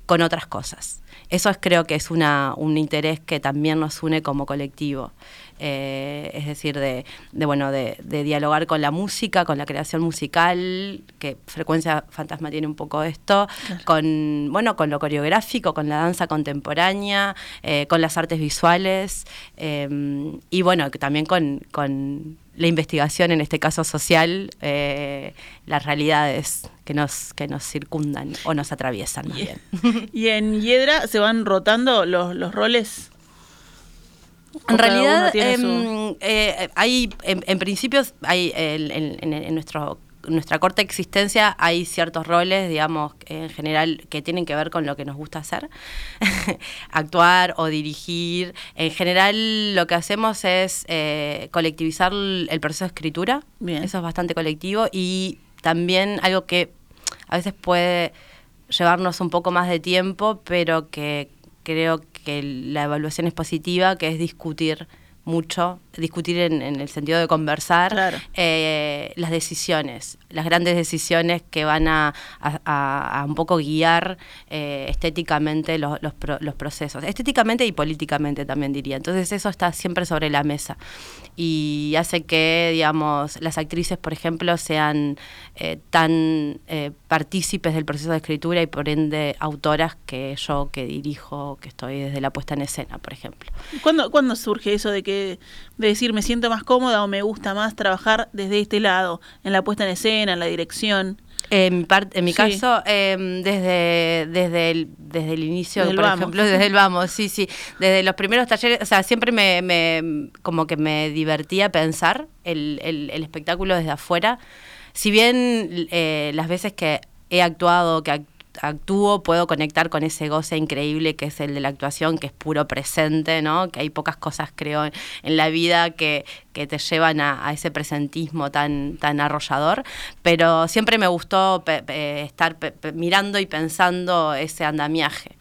con 0.07 0.23
otras 0.23 0.47
cosas. 0.47 1.03
Eso 1.35 1.51
es, 1.51 1.59
creo 1.61 1.85
que 1.85 1.97
es 1.97 2.13
una, 2.13 2.55
un 2.57 2.79
interés 2.79 3.19
que 3.19 3.41
también 3.41 3.81
nos 3.81 4.05
une 4.05 4.23
como 4.23 4.47
colectivo. 4.47 5.11
Eh, 5.61 6.33
es 6.35 6.47
decir, 6.47 6.79
de, 6.79 7.05
bueno, 7.33 7.71
de, 7.71 7.97
dialogar 8.03 8.67
con 8.67 8.81
la 8.81 8.91
música, 8.91 9.45
con 9.45 9.57
la 9.57 9.67
creación 9.67 10.03
musical, 10.03 11.03
que 11.19 11.37
Frecuencia 11.47 12.05
Fantasma 12.11 12.51
tiene 12.51 12.67
un 12.67 12.75
poco 12.75 13.03
esto, 13.05 13.49
con, 13.85 14.49
bueno, 14.51 14.75
con 14.77 14.91
lo 14.91 14.99
coreográfico, 14.99 15.73
con 15.73 15.89
la 15.89 15.97
danza 15.97 16.27
contemporánea, 16.27 17.37
eh, 17.63 17.87
con 17.89 18.01
las 18.01 18.17
artes 18.17 18.41
visuales, 18.41 19.27
eh, 19.57 19.89
y 20.51 20.63
bueno, 20.63 20.91
también 20.91 21.25
con, 21.25 22.37
la 22.57 22.69
investigación, 22.69 23.33
en 23.33 23.41
este 23.41 23.59
caso 23.59 23.83
social, 23.83 24.49
las 24.61 25.85
realidades 25.85 26.71
que 26.85 26.95
nos, 26.95 27.35
que 27.35 27.49
nos 27.49 27.65
circundan 27.65 28.33
o 28.45 28.55
nos 28.55 28.71
atraviesan 28.71 29.29
más 29.29 29.39
bien. 29.39 29.59
Y 30.13 30.29
en 30.29 30.61
Hiedra 30.61 31.09
se 31.09 31.19
van 31.19 31.47
rotando 31.47 32.07
los, 32.07 32.37
los 32.37 32.55
roles 32.55 33.11
en 34.69 34.79
realidad, 34.79 35.35
em, 35.35 36.15
eh, 36.21 36.69
hay, 36.75 37.11
en, 37.23 37.59
principio, 37.59 38.03
hay 38.23 38.53
en, 38.55 39.55
nuestro 39.55 39.99
nuestra 40.29 40.59
corta 40.59 40.81
existencia 40.81 41.55
hay 41.59 41.85
ciertos 41.85 42.27
roles, 42.27 42.71
digamos, 42.71 43.13
en 43.27 43.51
general 43.51 44.07
que 44.09 44.23
tienen 44.23 44.47
que 44.47 44.57
ver 44.57 44.71
con 44.71 44.87
lo 44.87 44.97
que 44.97 45.05
nos 45.05 45.17
gusta 45.17 45.41
hacer, 45.41 45.69
actuar 46.91 47.55
o 47.59 47.67
dirigir. 47.67 48.55
En 48.75 48.91
general 48.91 49.75
lo 49.75 49.87
que 49.87 49.95
hacemos 49.95 50.45
es 50.45 50.87
eh, 50.89 51.49
colectivizar 51.51 52.13
el 52.15 52.59
proceso 52.61 52.85
de 52.85 52.89
escritura, 52.89 53.43
eso 53.67 53.99
es 53.99 54.03
bastante 54.03 54.35
colectivo 54.35 54.87
y 54.93 55.41
también 55.61 56.21
algo 56.23 56.47
que 56.47 56.73
a 57.29 57.37
veces 57.37 57.53
puede 57.53 58.13
llevarnos 58.69 59.21
un 59.21 59.31
poco 59.31 59.51
más 59.51 59.69
de 59.69 59.81
tiempo, 59.81 60.41
pero 60.45 60.91
que 60.91 61.29
creo 61.65 61.99
que 61.99 62.14
la 62.27 62.85
evaluación 62.85 63.27
es 63.27 63.35
positiva, 63.35 63.97
que 63.97 64.09
es 64.09 64.19
discutir 64.19 64.89
mucho, 65.25 65.81
discutir 65.97 66.39
en, 66.39 66.63
el 66.63 66.89
sentido 66.89 67.19
de 67.19 67.27
conversar 67.29 68.23
eh, 68.35 69.13
las 69.17 69.31
decisiones, 69.31 70.19
las 70.29 70.45
grandes 70.45 70.77
decisiones 70.77 71.43
que 71.51 71.65
van 71.65 71.89
a, 71.89 72.15
un 73.27 73.35
poco 73.35 73.57
guiar 73.57 74.19
eh, 74.51 74.87
estéticamente 74.89 75.79
los, 75.79 75.99
los, 76.03 76.55
procesos, 76.55 77.05
estéticamente 77.05 77.65
y 77.65 77.73
políticamente 77.73 78.45
también 78.45 78.73
diría. 78.73 78.97
Entonces 78.97 79.33
eso 79.33 79.49
está 79.49 79.73
siempre 79.73 80.05
sobre 80.05 80.31
la 80.31 80.43
mesa 80.43 80.77
y 81.37 81.95
hace 81.99 82.25
que, 82.25 82.71
digamos, 82.73 83.41
las 83.41 83.59
actrices, 83.59 83.99
por 83.99 84.13
ejemplo, 84.13 84.57
sean 84.57 85.19
eh, 85.57 85.79
tan 85.91 86.61
partícipes 87.09 87.75
del 87.75 87.85
proceso 87.85 88.11
de 88.11 88.19
escritura 88.19 88.61
y 88.63 88.67
por 88.67 88.89
ende 88.89 89.37
autoras 89.39 89.97
que 90.07 90.37
yo 90.37 90.69
que 90.71 90.85
dirijo, 90.85 91.59
que 91.61 91.69
estoy 91.69 92.01
desde 92.01 92.21
la 92.21 92.31
puesta 92.31 92.55
en 92.55 92.63
escena, 92.63 92.99
por 92.99 93.13
ejemplo. 93.13 93.51
¿Cuándo, 93.83 94.11
¿cuándo 94.11 94.37
surge 94.37 94.75
eso 94.75 94.91
de 94.91 95.03
que 95.03 95.14
de, 95.15 95.39
decir 95.89 96.13
me 96.13 96.23
siento 96.23 96.51
más 96.51 96.65
cómoda 96.65 97.03
o 97.03 97.09
me 97.09 97.23
gusta 97.23 97.55
más 97.55 97.75
trabajar 97.75 98.29
desde 98.33 98.61
este 98.61 98.81
lado, 98.81 99.21
en 99.43 99.53
la 99.53 99.63
puesta 99.63 99.85
en 99.85 99.91
escena, 99.91 100.35
en 100.35 100.41
la 100.41 100.47
dirección. 100.47 101.21
En 101.51 101.79
mi, 101.81 101.87
en 102.13 102.25
mi 102.25 102.33
caso, 102.33 102.83
em, 102.87 103.43
desde, 103.43 104.27
desde, 104.31 104.71
el, 104.71 104.89
desde 104.97 105.35
el 105.35 105.45
inicio, 105.45 105.85
por 105.95 106.05
ejemplo, 106.05 106.43
desde 106.45 106.67
el 106.67 106.73
vamos, 106.73 107.11
sí, 107.11 107.29
sí, 107.29 107.49
desde 107.79 108.03
los 108.03 108.15
primeros 108.15 108.47
talleres, 108.47 108.79
o 108.81 108.87
sea, 108.87 109.03
siempre 109.03 109.31
me, 109.31 109.61
me 109.63 110.31
como 110.43 110.67
que 110.67 110.77
me 110.77 111.11
divertía 111.11 111.71
pensar 111.71 112.29
el, 112.45 112.81
el, 112.83 113.11
el 113.11 113.23
espectáculo 113.23 113.77
desde 113.77 113.91
afuera. 113.91 114.39
Si 114.95 115.11
bien 115.11 115.89
eh, 115.91 116.31
las 116.35 116.49
veces 116.49 116.73
que 116.73 117.01
he 117.31 117.43
actuado, 117.43 118.03
que 118.03 118.23
actúo, 118.61 119.23
puedo 119.23 119.47
conectar 119.47 119.91
con 119.91 120.03
ese 120.03 120.29
goce 120.29 120.57
increíble 120.57 121.17
que 121.17 121.27
es 121.27 121.41
el 121.41 121.55
de 121.55 121.61
la 121.61 121.69
actuación, 121.69 122.19
que 122.19 122.27
es 122.29 122.33
puro 122.33 122.67
presente, 122.69 123.43
¿no? 123.43 123.69
Que 123.71 123.81
hay 123.81 123.91
pocas 123.91 124.17
cosas, 124.17 124.51
creo, 124.55 124.85
en 124.85 125.37
la 125.37 125.49
vida 125.49 125.91
que, 125.91 126.25
que 126.53 126.67
te 126.67 126.79
llevan 126.79 127.21
a, 127.21 127.53
ese 127.53 127.71
presentismo 127.71 128.51
tan, 128.51 128.97
tan 128.99 129.21
arrollador. 129.21 129.85
Pero 130.23 130.69
siempre 130.69 130.99
me 130.99 131.07
gustó 131.07 131.63
estar 131.89 132.57
mirando 132.95 133.39
y 133.39 133.47
pensando 133.47 134.35
ese 134.35 134.65
andamiaje. 134.65 135.33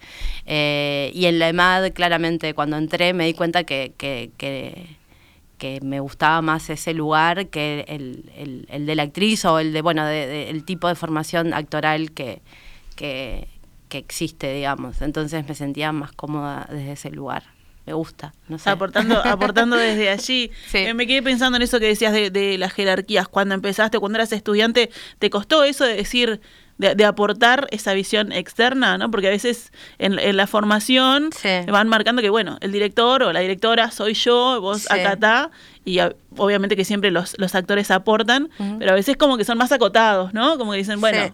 Eh, 0.46 1.10
y 1.14 1.26
en 1.26 1.38
la 1.38 1.48
EMAD, 1.48 1.92
claramente, 1.92 2.54
cuando 2.54 2.76
entré, 2.76 3.14
me 3.14 3.26
di 3.26 3.34
cuenta 3.34 3.64
que, 3.64 3.92
que, 3.96 4.30
que 5.58 5.80
me 5.80 6.00
gustaba 6.00 6.42
más 6.42 6.68
ese 6.68 6.94
lugar 6.94 7.46
que 7.46 7.84
el, 7.88 8.66
el, 8.68 8.86
de 8.86 8.94
la 8.94 9.04
actriz 9.04 9.44
o 9.44 9.58
el 9.58 9.72
de 9.72 9.82
bueno 9.82 10.06
el 10.06 10.64
tipo 10.64 10.88
de 10.88 10.94
formación 10.94 11.54
actoral 11.54 12.10
que, 12.10 12.42
que, 12.94 13.48
existe, 13.90 14.52
digamos. 14.52 15.02
Entonces 15.02 15.46
me 15.46 15.54
sentía 15.54 15.92
más 15.92 16.10
cómoda 16.10 16.66
desde 16.68 16.92
ese 16.92 17.10
lugar. 17.12 17.44
Me 17.86 17.92
gusta, 17.92 18.34
no 18.48 18.58
sé. 18.58 18.68
Aportando, 18.70 19.20
aportando 19.24 19.76
desde 19.76 20.08
allí. 20.08 20.50
Eh, 20.72 20.94
me 20.94 21.06
quedé 21.06 21.22
pensando 21.22 21.56
en 21.56 21.62
eso 21.62 21.78
que 21.78 21.86
decías 21.86 22.12
de, 22.12 22.56
las 22.58 22.72
jerarquías. 22.72 23.28
Cuando 23.28 23.54
empezaste, 23.54 24.00
cuando 24.00 24.16
eras 24.18 24.32
estudiante, 24.32 24.90
¿te 25.20 25.30
costó 25.30 25.62
eso 25.62 25.84
de 25.84 25.94
decir, 25.94 26.40
de, 26.78 27.04
aportar 27.04 27.68
esa 27.70 27.92
visión 27.92 28.32
externa, 28.32 28.98
¿no? 28.98 29.12
Porque 29.12 29.28
a 29.28 29.30
veces 29.30 29.70
en, 29.98 30.36
la 30.36 30.46
formación 30.48 31.30
van 31.68 31.88
marcando 31.88 32.20
que, 32.20 32.30
bueno, 32.30 32.56
el 32.62 32.72
director 32.72 33.22
o 33.22 33.32
la 33.32 33.40
directora 33.40 33.90
soy 33.92 34.14
yo, 34.14 34.60
vos 34.60 34.90
acá 34.90 35.12
está, 35.12 35.50
y 35.84 35.98
obviamente 36.36 36.74
que 36.74 36.84
siempre 36.84 37.12
los, 37.12 37.38
los 37.38 37.54
actores 37.54 37.92
aportan, 37.92 38.50
pero 38.78 38.90
a 38.90 38.94
veces 38.94 39.16
como 39.16 39.36
que 39.36 39.44
son 39.44 39.58
más 39.58 39.70
acotados, 39.70 40.34
¿no? 40.34 40.58
Como 40.58 40.72
que 40.72 40.78
dicen, 40.78 41.00
bueno, 41.00 41.32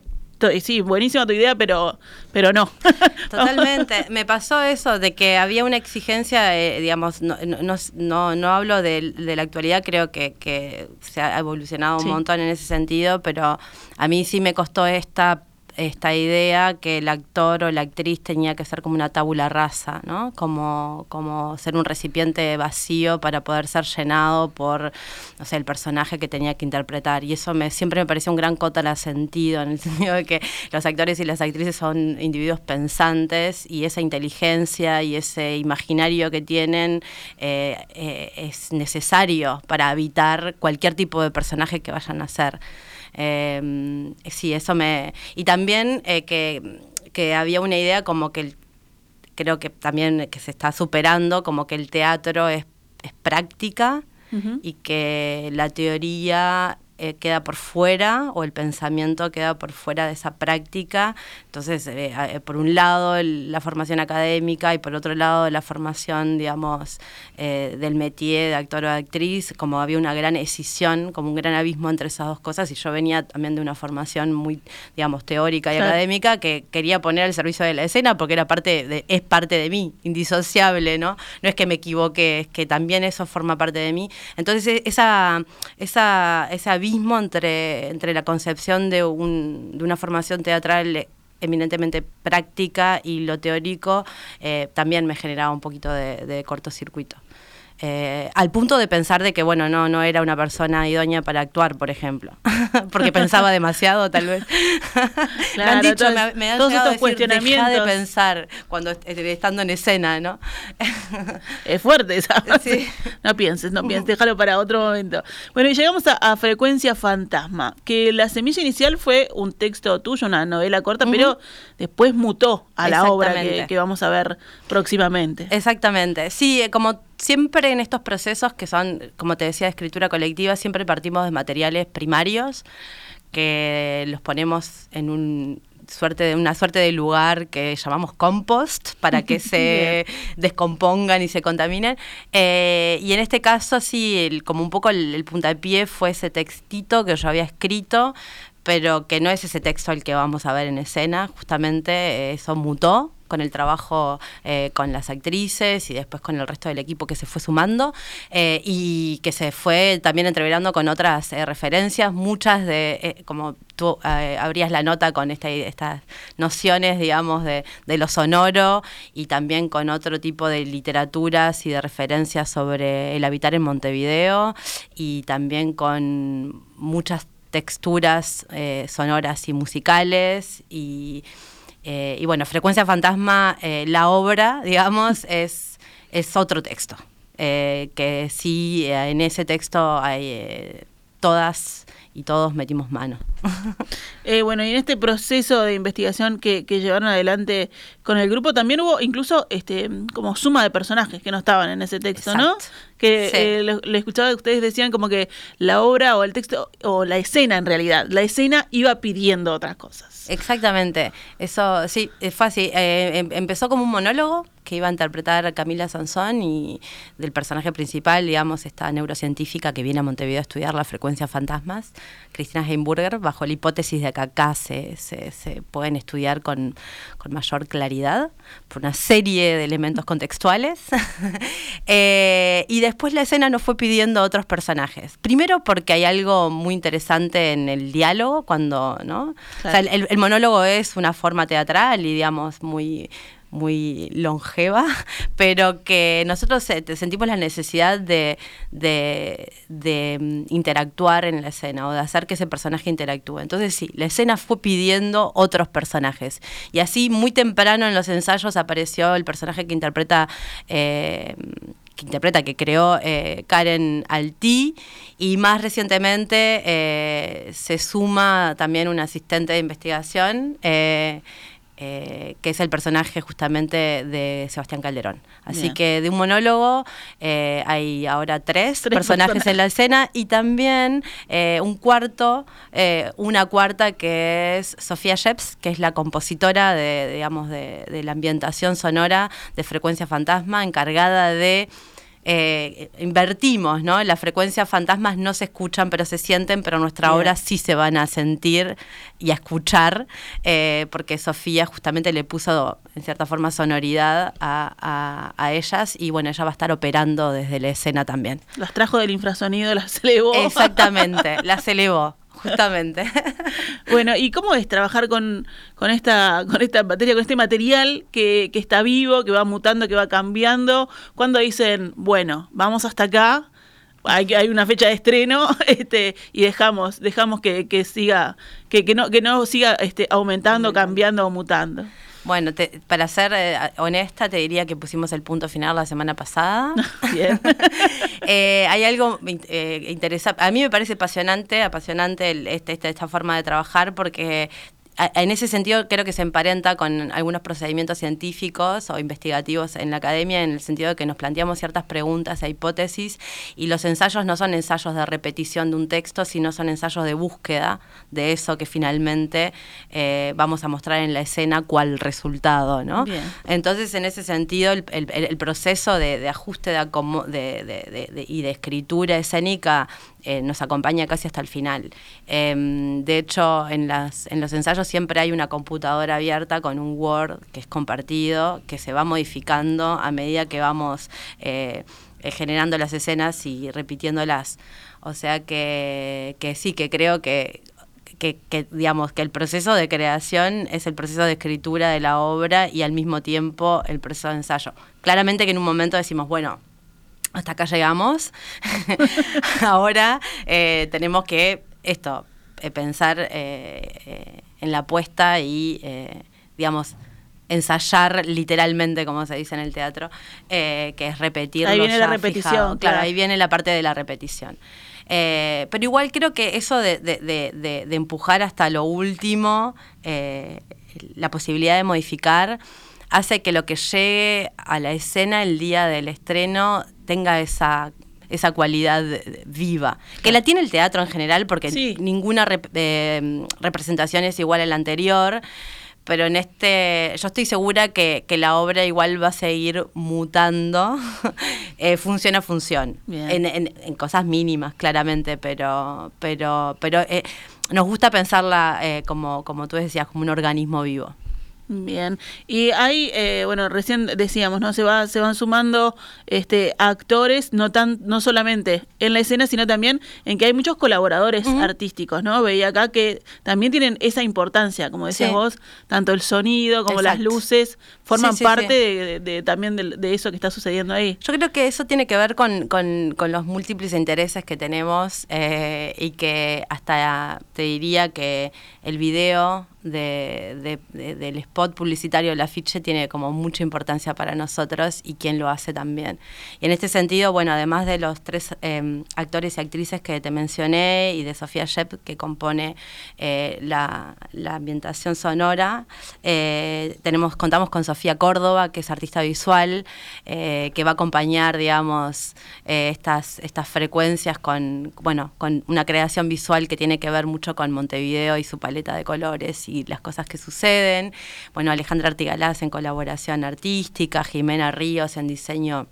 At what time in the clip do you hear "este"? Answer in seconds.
143.21-143.41, 194.77-194.99, 199.51-199.89, 317.21-317.37, 325.67-326.17, 329.75-330.07, 342.55-342.75, 436.37-437.13, 456.27-456.75, 486.73-486.89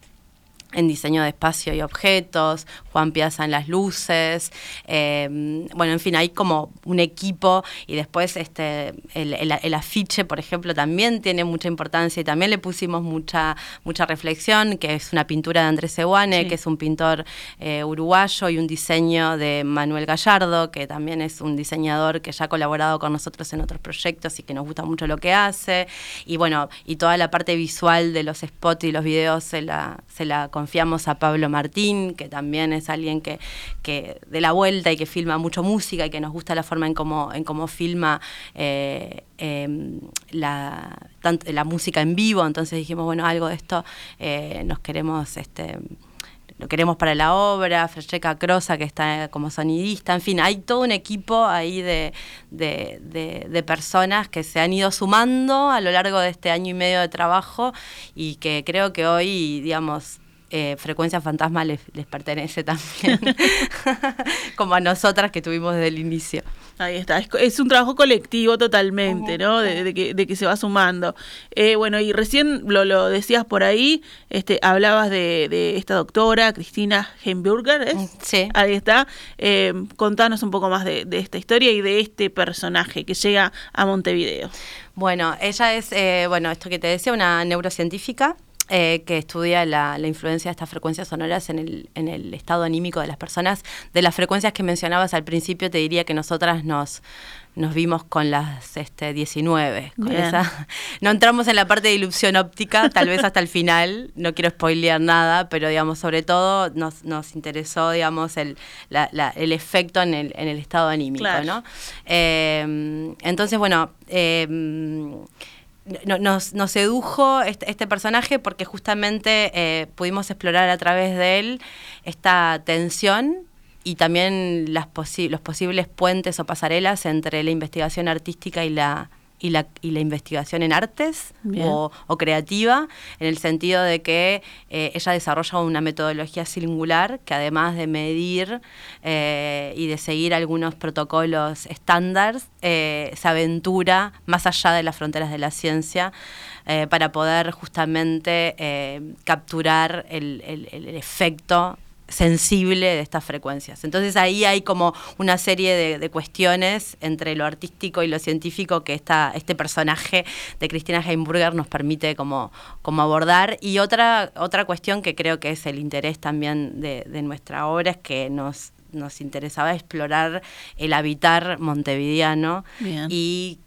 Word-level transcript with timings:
en 0.72 0.86
diseño 0.86 1.22
de 1.22 1.28
espacio 1.28 1.72
y 1.72 1.80
objetos, 1.80 2.66
Juan 2.92 3.12
Piazza 3.12 3.44
en 3.44 3.50
las 3.50 3.68
luces, 3.68 4.52
em, 4.86 5.66
bueno, 5.68 5.92
en 5.94 6.00
fin, 6.00 6.14
hay 6.14 6.28
como 6.28 6.70
un 6.84 7.00
equipo 7.00 7.64
y 7.86 7.96
después 7.96 8.36
este, 8.36 8.94
el, 9.14 9.74
afiche, 9.74 10.24
por 10.24 10.38
ejemplo, 10.38 10.74
también 10.74 11.22
tiene 11.22 11.44
mucha 11.44 11.68
importancia 11.68 12.20
y 12.20 12.24
también 12.24 12.50
le 12.50 12.58
pusimos 12.58 13.02
mucha, 13.02 13.56
mucha 13.84 14.04
reflexión, 14.04 14.76
que 14.76 14.94
es 14.94 15.12
una 15.12 15.26
pintura 15.26 15.62
de 15.62 15.68
Andrés 15.68 15.92
Seguane, 15.92 16.46
que 16.48 16.56
es 16.56 16.66
un 16.66 16.76
pintor 16.76 17.24
eh, 17.60 17.84
uruguayo, 17.84 18.48
y 18.48 18.58
un 18.58 18.66
diseño 18.66 19.38
de 19.38 19.62
Manuel 19.64 20.04
Gallardo, 20.06 20.70
que 20.70 20.86
también 20.86 21.22
es 21.22 21.40
un 21.40 21.56
diseñador 21.56 22.20
que 22.20 22.32
ya 22.32 22.46
ha 22.46 22.48
colaborado 22.48 22.98
con 22.98 23.12
nosotros 23.12 23.52
en 23.52 23.60
otros 23.60 23.80
proyectos 23.80 24.38
y 24.38 24.42
que 24.42 24.54
nos 24.54 24.66
gusta 24.66 24.84
mucho 24.84 25.06
lo 25.06 25.16
que 25.16 25.32
hace, 25.32 25.88
y 26.26 26.36
bueno, 26.36 26.68
y 26.84 26.96
toda 26.96 27.16
la 27.16 27.30
parte 27.30 27.56
visual 27.56 28.12
de 28.12 28.22
los 28.22 28.38
spots 28.38 28.84
y 28.84 28.92
los 28.92 29.04
videos 29.04 29.44
se 29.44 29.62
la, 29.62 30.02
se 30.08 30.24
la 30.24 30.48
confiamos 30.58 31.06
a 31.06 31.20
Pablo 31.20 31.48
Martín, 31.48 32.14
que 32.14 32.28
también 32.28 32.72
es 32.72 32.90
alguien 32.90 33.20
que, 33.20 33.38
que 33.80 34.20
de 34.26 34.40
la 34.40 34.50
vuelta 34.50 34.90
y 34.90 34.96
que 34.96 35.06
filma 35.06 35.38
mucho 35.38 35.62
música 35.62 36.06
y 36.06 36.10
que 36.10 36.20
nos 36.20 36.32
gusta 36.32 36.56
la 36.56 36.64
forma 36.64 36.88
en 36.88 36.94
cómo, 36.94 37.32
en 37.32 37.44
cómo 37.44 37.68
filma 37.68 38.20
eh, 38.56 39.22
em, 39.38 40.00
la, 40.30 40.98
la 41.46 41.64
música 41.64 42.00
en 42.00 42.16
vivo. 42.16 42.44
Entonces 42.44 42.76
dijimos, 42.76 43.04
bueno, 43.04 43.24
algo 43.24 43.46
de 43.46 43.54
esto 43.54 43.84
eh, 44.18 44.62
nos 44.64 44.80
queremos... 44.80 45.36
Este, 45.36 45.78
lo 46.58 46.66
queremos 46.66 46.96
para 46.96 47.14
la 47.14 47.34
obra, 47.34 47.86
Francesca 47.86 48.36
Crosa, 48.36 48.76
que 48.78 48.84
está 48.84 49.28
como 49.28 49.48
sonidista, 49.48 50.12
en 50.12 50.20
fin, 50.20 50.40
hay 50.40 50.56
todo 50.56 50.80
un 50.80 50.90
equipo 50.90 51.46
ahí 51.46 51.82
de, 51.82 52.12
de, 52.50 53.62
personas 53.64 54.28
que 54.28 54.42
se 54.42 54.58
han 54.58 54.72
ido 54.72 54.90
sumando 54.90 55.70
a 55.70 55.80
lo 55.80 55.92
largo 55.92 56.18
de 56.18 56.30
este 56.30 56.50
año 56.50 56.70
y 56.70 56.74
medio 56.74 57.00
de 57.00 57.08
trabajo 57.08 57.72
y 58.16 58.36
que 58.36 58.64
creo 58.66 58.92
que 58.92 59.06
hoy, 59.06 59.60
digamos, 59.60 60.18
eh, 60.50 60.76
Frecuencia 60.78 61.20
Fantasma 61.20 61.62
les, 61.64 61.80
pertenece 62.10 62.64
también, 62.64 63.20
como 64.56 64.74
a 64.74 64.80
nosotras 64.80 65.30
que 65.30 65.42
tuvimos 65.42 65.74
desde 65.74 65.88
el 65.88 65.98
inicio. 65.98 66.42
Ahí 66.78 66.96
está, 66.96 67.18
es, 67.18 67.60
un 67.60 67.68
trabajo 67.68 67.94
colectivo 67.96 68.56
totalmente, 68.56 69.36
¿no? 69.36 69.58
De, 69.58 69.92
que, 69.92 70.36
se 70.36 70.46
va 70.46 70.56
sumando. 70.56 71.14
Eh, 71.54 71.76
bueno, 71.76 72.00
y 72.00 72.12
recién 72.12 72.62
lo, 72.66 73.08
decías 73.08 73.44
por 73.44 73.62
ahí, 73.62 74.02
este, 74.30 74.58
hablabas 74.62 75.10
de, 75.10 75.76
esta 75.76 75.94
doctora, 75.94 76.52
Cristina 76.52 77.10
Heimburger, 77.24 77.82
¿es? 77.82 77.96
Mm, 77.96 78.06
sí. 78.22 78.48
Ahí 78.54 78.72
está. 78.72 79.06
Eh, 79.36 79.74
contanos 79.96 80.42
un 80.42 80.50
poco 80.50 80.70
más 80.70 80.84
de, 80.84 81.06
esta 81.10 81.36
historia 81.36 81.72
y 81.72 81.82
de 81.82 82.00
este 82.00 82.30
personaje 82.30 83.04
que 83.04 83.14
llega 83.14 83.52
a 83.72 83.84
Montevideo. 83.84 84.48
Bueno, 84.94 85.36
ella 85.40 85.74
es, 85.74 85.90
bueno, 86.28 86.50
esto 86.50 86.70
que 86.70 86.78
te 86.78 86.86
decía, 86.86 87.12
una 87.12 87.44
neurocientífica 87.44 88.36
eh, 88.68 89.02
que 89.06 89.18
estudia 89.18 89.64
la, 89.64 89.98
influencia 89.98 90.50
de 90.50 90.52
estas 90.52 90.68
frecuencias 90.68 91.08
sonoras 91.08 91.48
en 91.48 91.58
el, 91.58 91.88
en 91.94 92.08
el 92.08 92.34
estado 92.34 92.64
anímico 92.64 93.00
de 93.00 93.06
las 93.06 93.16
personas. 93.16 93.64
De 93.94 94.02
las 94.02 94.14
frecuencias 94.14 94.52
que 94.52 94.62
mencionabas 94.62 95.14
al 95.14 95.24
principio, 95.24 95.70
te 95.70 95.78
diría 95.78 96.04
que 96.04 96.12
nosotras 96.14 96.64
nos, 96.64 97.02
nos 97.54 97.74
vimos 97.74 98.04
con 98.04 98.30
las 98.30 98.76
este, 98.76 99.12
19. 99.12 99.92
Con 99.96 100.12
esa. 100.12 100.66
No 101.00 101.10
entramos 101.10 101.48
en 101.48 101.56
la 101.56 101.66
parte 101.66 101.88
de 101.88 101.94
ilusión 101.94 102.36
óptica, 102.36 102.90
tal 102.90 103.08
vez 103.08 103.22
hasta 103.24 103.40
el 103.40 103.48
final, 103.48 104.10
no 104.16 104.34
quiero 104.34 104.50
spoilear 104.50 105.00
nada, 105.00 105.48
pero 105.48 105.68
digamos, 105.68 105.98
sobre 105.98 106.22
todo 106.22 106.70
nos, 106.70 107.04
nos 107.04 107.34
interesó, 107.34 107.92
digamos, 107.92 108.36
el, 108.36 108.58
el 108.90 109.52
efecto 109.52 110.02
en 110.02 110.14
el, 110.14 110.32
en 110.36 110.48
el 110.48 110.58
estado 110.58 110.88
anímico, 110.88 111.28
¿no? 111.44 111.62
Eh, 112.04 113.14
entonces, 113.22 113.58
bueno, 113.58 113.92
eh, 114.08 114.46
nos, 116.04 116.54
nos, 116.54 116.70
sedujo 116.70 117.42
este, 117.42 117.70
este, 117.70 117.86
personaje 117.86 118.38
porque 118.38 118.64
justamente 118.64 119.50
eh, 119.54 119.86
pudimos 119.94 120.30
explorar 120.30 120.68
a 120.68 120.78
través 120.78 121.16
de 121.16 121.38
él 121.38 121.60
esta 122.04 122.62
tensión 122.64 123.38
y 123.84 123.94
también 123.94 124.72
las 124.74 124.88
los 125.28 125.40
posibles 125.40 125.88
puentes 125.88 126.40
o 126.40 126.44
pasarelas 126.44 127.06
entre 127.06 127.42
la 127.42 127.50
investigación 127.50 128.08
artística 128.08 128.64
y 128.64 128.70
la, 128.70 129.10
y 129.40 129.50
la, 129.50 129.66
y 129.80 129.92
la 129.92 130.00
investigación 130.00 130.62
en 130.62 130.72
artes 130.72 131.32
o, 131.64 131.90
creativa, 132.18 132.88
en 133.20 133.26
el 133.26 133.38
sentido 133.38 133.82
de 133.82 134.02
que 134.02 134.42
eh, 134.70 134.92
ella 134.94 135.12
desarrolla 135.12 135.60
una 135.60 135.80
metodología 135.80 136.44
singular 136.44 137.20
que 137.24 137.34
además 137.34 137.76
de 137.76 137.86
medir 137.86 138.60
eh, 139.02 139.72
y 139.76 139.86
de 139.86 139.98
seguir 139.98 140.34
algunos 140.34 140.74
protocolos 140.74 141.66
estándares, 141.66 142.48
eh, 142.62 143.12
se 143.16 143.28
aventura 143.28 144.12
más 144.26 144.46
allá 144.46 144.72
de 144.72 144.82
las 144.82 144.96
fronteras 144.96 145.30
de 145.30 145.38
la 145.38 145.50
ciencia 145.50 146.12
para 146.90 147.12
poder 147.12 147.50
justamente 147.52 148.54
capturar 149.24 150.04
el, 150.10 150.42
el, 150.46 150.68
el 150.70 150.96
efecto 150.96 151.78
sensible 152.08 152.86
de 152.86 153.00
estas 153.00 153.24
frecuencias. 153.24 153.84
Entonces 153.84 154.16
ahí 154.16 154.44
hay 154.44 154.62
como 154.62 154.94
una 155.18 155.38
serie 155.38 155.98
de, 155.98 156.08
cuestiones 156.08 156.96
entre 157.02 157.34
lo 157.36 157.44
artístico 157.44 158.02
y 158.02 158.08
lo 158.08 158.18
científico 158.18 158.82
que 158.82 158.94
esta, 158.94 159.30
este 159.34 159.54
personaje 159.54 160.24
de 160.58 160.68
Cristina 160.68 161.02
Heimburger 161.06 161.54
nos 161.54 161.66
permite 161.66 162.16
como, 162.16 162.50
como 162.80 163.02
abordar. 163.02 163.58
Y 163.60 163.78
otra, 163.78 164.32
otra 164.36 164.64
cuestión 164.64 165.02
que 165.02 165.14
creo 165.14 165.38
que 165.38 165.50
es 165.50 165.66
el 165.66 165.78
interés 165.78 166.18
también 166.18 166.80
de, 166.80 167.04
nuestra 167.22 167.66
obra 167.66 167.90
es 167.90 167.96
que 167.98 168.30
nos, 168.30 168.72
nos 168.92 169.20
interesaba 169.20 169.74
explorar 169.74 170.42
el 170.78 170.92
habitar 170.94 171.58
montevideano 171.58 172.64
y 173.10 173.58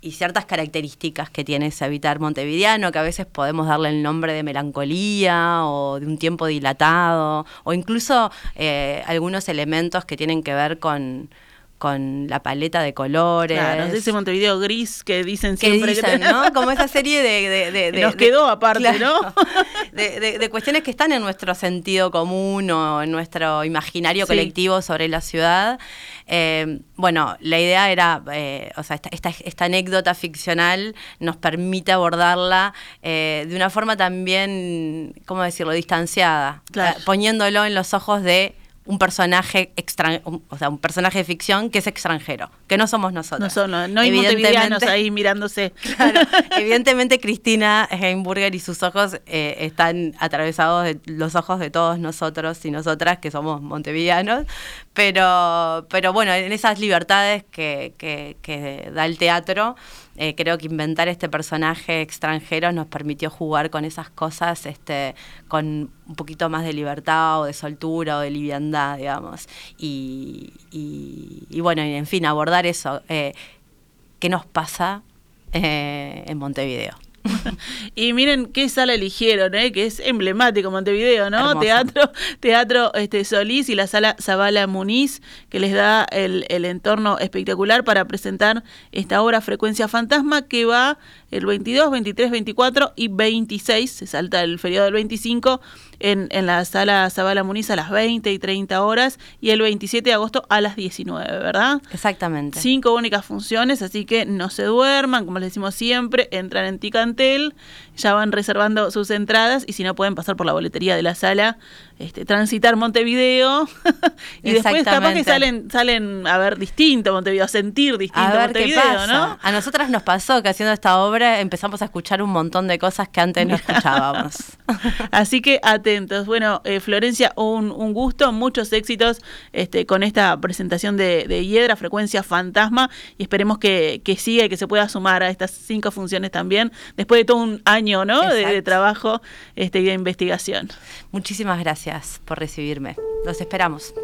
y 0.00 0.12
ciertas 0.12 0.44
características 0.44 1.30
que 1.30 1.44
tiene 1.44 1.66
ese 1.66 1.84
habitar 1.84 2.20
montevideano, 2.20 2.92
que 2.92 2.98
a 2.98 3.02
veces 3.02 3.26
podemos 3.26 3.66
darle 3.66 3.90
el 3.90 4.02
nombre 4.02 4.32
de 4.32 4.42
melancolía 4.42 5.64
o 5.64 5.98
de 6.00 6.06
un 6.06 6.18
tiempo 6.18 6.46
dilatado, 6.46 7.46
o 7.64 7.72
incluso 7.72 8.30
eh, 8.54 9.02
algunos 9.06 9.48
elementos 9.48 10.04
que 10.04 10.16
tienen 10.16 10.42
que 10.42 10.54
ver 10.54 10.78
con, 10.78 11.30
con 11.78 12.26
la 12.28 12.42
paleta 12.42 12.82
de 12.82 12.92
colores. 12.92 13.58
Claro, 13.58 13.84
ese 13.84 14.12
Montevideo 14.12 14.58
gris 14.58 15.04
que 15.04 15.24
dicen 15.24 15.56
siempre. 15.56 15.94
que 15.94 16.18
¿no? 16.18 16.52
Como 16.52 16.70
esa 16.70 16.88
serie 16.88 17.22
de... 17.22 17.92
Nos 18.02 18.16
quedó 18.16 18.46
aparte, 18.46 18.98
¿no? 18.98 19.20
de, 19.92 20.48
cuestiones 20.50 20.82
que 20.82 20.90
están 20.90 21.12
en 21.12 21.22
nuestro 21.22 21.54
sentido 21.54 22.10
común 22.10 22.70
o 22.70 23.02
en 23.02 23.10
nuestro 23.10 23.64
imaginario 23.64 24.26
colectivo 24.26 24.82
sobre 24.82 25.08
la 25.08 25.20
ciudad. 25.20 25.78
Eh, 26.26 26.80
bueno, 26.96 27.36
la 27.40 27.58
idea 27.58 27.90
era, 27.90 28.22
eh, 28.32 28.70
o 28.76 28.82
sea, 28.82 29.00
esta, 29.10 29.30
esta, 29.30 29.64
anécdota 29.64 30.14
ficcional 30.14 30.94
nos 31.20 31.36
permite 31.36 31.92
abordarla 31.92 32.74
eh, 33.02 33.46
de 33.48 33.56
una 33.56 33.70
forma 33.70 33.96
también, 33.96 35.14
¿cómo 35.24 35.42
decirlo?, 35.42 35.72
distanciada, 35.72 36.62
poniéndolo 37.06 37.64
en 37.64 37.74
los 37.74 37.94
ojos 37.94 38.22
de 38.22 38.57
un 38.88 38.98
personaje 38.98 39.74
o 40.24 40.56
sea, 40.56 40.70
un 40.70 40.78
personaje 40.78 41.18
de 41.18 41.24
ficción 41.24 41.68
que 41.68 41.78
es 41.78 41.86
extranjero, 41.86 42.50
que 42.66 42.78
no 42.78 42.86
somos 42.86 43.12
nosotros. 43.12 43.40
No 43.40 43.50
son, 43.50 43.70
no, 43.70 44.00
hay 44.00 44.10
montevideanos 44.10 44.82
ahí 44.82 45.10
mirándose. 45.10 45.72
Claro, 45.98 46.20
evidentemente 46.56 47.18
Cristina 47.18 47.88
Heimburger 47.90 48.54
y 48.54 48.60
sus 48.60 48.82
ojos 48.82 49.20
eh, 49.26 49.56
están 49.60 50.14
atravesados 50.18 50.84
de 50.84 51.00
los 51.06 51.34
ojos 51.34 51.58
de 51.58 51.70
todos 51.70 51.98
nosotros 51.98 52.64
y 52.64 52.70
nosotras 52.70 53.18
que 53.18 53.30
somos 53.30 53.60
montevideanos, 53.60 54.46
pero, 54.94 55.86
pero 55.90 56.12
bueno, 56.12 56.32
en 56.32 56.52
esas 56.52 56.78
libertades 56.78 57.44
que, 57.50 57.94
que 57.98 58.90
da 58.94 59.06
el 59.06 59.18
teatro, 59.18 59.76
eh, 60.20 60.34
creo 60.34 60.58
que 60.58 60.66
inventar 60.66 61.06
este 61.06 61.28
personaje 61.28 62.00
extranjero 62.00 62.72
nos 62.72 62.88
permitió 62.88 63.30
jugar 63.30 63.70
con 63.70 63.84
esas 63.84 64.10
cosas 64.10 64.66
este, 64.66 65.14
con 65.46 65.90
un 66.06 66.14
poquito 66.16 66.48
más 66.48 66.64
de 66.64 66.72
libertad 66.72 67.40
o 67.40 67.44
de 67.44 67.52
soltura 67.52 68.18
o 68.18 68.20
de 68.20 68.30
liviandad, 68.30 68.98
digamos. 68.98 69.48
Y, 69.78 70.52
y, 70.72 71.60
bueno, 71.60 71.82
en 71.82 72.06
fin, 72.06 72.26
abordar 72.26 72.66
eso. 72.66 73.00
Eh, 73.08 73.32
¿Qué 74.18 74.28
nos 74.28 74.44
pasa 74.44 75.02
eh, 75.52 76.24
en 76.26 76.36
Montevideo? 76.38 76.94
y 77.94 78.12
miren 78.12 78.46
qué 78.46 78.68
sala 78.68 78.94
eligieron, 78.94 79.54
¿eh? 79.54 79.72
que 79.72 79.86
es 79.86 80.00
emblemático 80.00 80.70
Montevideo, 80.70 81.30
¿no? 81.30 81.58
Teatro, 81.58 82.10
Teatro 82.40 82.94
este, 82.94 83.24
Solís 83.24 83.68
y 83.68 83.74
la 83.74 83.86
sala 83.86 84.16
Zabala 84.20 84.66
Muniz, 84.66 85.22
que 85.48 85.60
les 85.60 85.72
da 85.72 86.04
el, 86.04 86.44
el 86.48 86.64
entorno 86.64 87.18
espectacular 87.18 87.84
para 87.84 88.06
presentar 88.06 88.62
esta 88.92 89.22
obra 89.22 89.40
Frecuencia 89.40 89.88
Fantasma, 89.88 90.42
que 90.42 90.64
va 90.64 90.98
el 91.30 91.44
22, 91.44 91.90
23, 91.90 92.30
24 92.30 92.92
y 92.96 93.08
26, 93.08 93.90
se 93.90 94.06
salta 94.06 94.42
el 94.42 94.58
feriado 94.58 94.86
del 94.86 94.94
25, 94.94 95.60
en, 96.00 96.28
en 96.30 96.46
la 96.46 96.64
sala 96.64 97.08
Zabala 97.10 97.42
Muniz 97.42 97.70
a 97.70 97.76
las 97.76 97.90
20 97.90 98.32
y 98.32 98.38
30 98.38 98.82
horas 98.82 99.18
y 99.40 99.50
el 99.50 99.60
27 99.60 100.08
de 100.08 100.14
agosto 100.14 100.44
a 100.48 100.60
las 100.60 100.76
19, 100.76 101.24
¿verdad? 101.38 101.82
Exactamente. 101.92 102.60
Cinco 102.60 102.94
únicas 102.94 103.24
funciones, 103.24 103.82
así 103.82 104.04
que 104.04 104.24
no 104.24 104.48
se 104.50 104.64
duerman, 104.64 105.24
como 105.24 105.38
les 105.38 105.50
decimos 105.50 105.74
siempre, 105.74 106.28
entran 106.30 106.66
en 106.66 106.78
Ya 107.96 108.14
van 108.14 108.30
reservando 108.30 108.92
sus 108.92 109.10
entradas 109.10 109.64
y 109.66 109.72
si 109.72 109.82
no 109.82 109.96
pueden 109.96 110.14
pasar 110.14 110.36
por 110.36 110.46
la 110.46 110.52
boletería 110.52 110.94
de 110.94 111.02
la 111.02 111.16
sala, 111.16 111.58
este, 111.98 112.24
transitar 112.24 112.76
Montevideo 112.76 113.68
y 114.44 114.52
después 114.52 114.84
capaz 114.84 115.14
que 115.14 115.24
salen, 115.24 115.68
salen 115.68 116.24
a 116.28 116.38
ver 116.38 116.58
distinto 116.58 117.12
Montevideo, 117.12 117.44
a 117.44 117.48
sentir 117.48 117.98
distinto 117.98 118.38
a 118.38 118.42
Montevideo, 118.44 119.06
¿no? 119.08 119.36
A 119.42 119.50
nosotras 119.50 119.90
nos 119.90 120.04
pasó 120.04 120.40
que 120.44 120.48
haciendo 120.48 120.72
esta 120.72 120.98
obra 120.98 121.40
empezamos 121.40 121.82
a 121.82 121.86
escuchar 121.86 122.22
un 122.22 122.30
montón 122.30 122.68
de 122.68 122.78
cosas 122.78 123.08
que 123.08 123.20
antes 123.20 123.44
no 123.44 123.54
escuchábamos. 123.56 124.36
Así 125.10 125.40
que 125.40 125.58
atentos. 125.62 126.26
Bueno, 126.26 126.60
eh, 126.64 126.78
Florencia, 126.78 127.32
un, 127.34 127.72
un, 127.72 127.92
gusto, 127.92 128.30
muchos 128.32 128.72
éxitos 128.72 129.20
este, 129.52 129.86
con 129.86 130.04
esta 130.04 130.40
presentación 130.40 130.96
de, 130.96 131.26
de 131.26 131.46
Hiedra, 131.46 131.74
Frecuencia 131.74 132.22
Fantasma, 132.22 132.90
y 133.16 133.24
esperemos 133.24 133.58
que, 133.58 134.02
que 134.04 134.16
siga 134.16 134.44
y 134.44 134.48
que 134.48 134.56
se 134.56 134.68
pueda 134.68 134.88
sumar 134.88 135.22
a 135.22 135.30
estas 135.30 135.50
cinco 135.50 135.90
funciones 135.90 136.30
también, 136.30 136.72
después 137.18 137.20
de 137.20 137.24
todo 137.24 137.36
un 137.38 137.62
año 137.64 138.04
¿no? 138.04 138.28
de, 138.28 138.46
de, 138.46 138.62
trabajo 138.62 139.20
este, 139.56 139.80
y 139.80 139.84
de 139.84 139.92
investigación. 139.92 140.68
Muchísimas 141.10 141.58
gracias 141.60 142.20
por 142.24 142.38
recibirme. 142.38 142.96
Los 143.24 143.40
esperamos. 143.40 143.94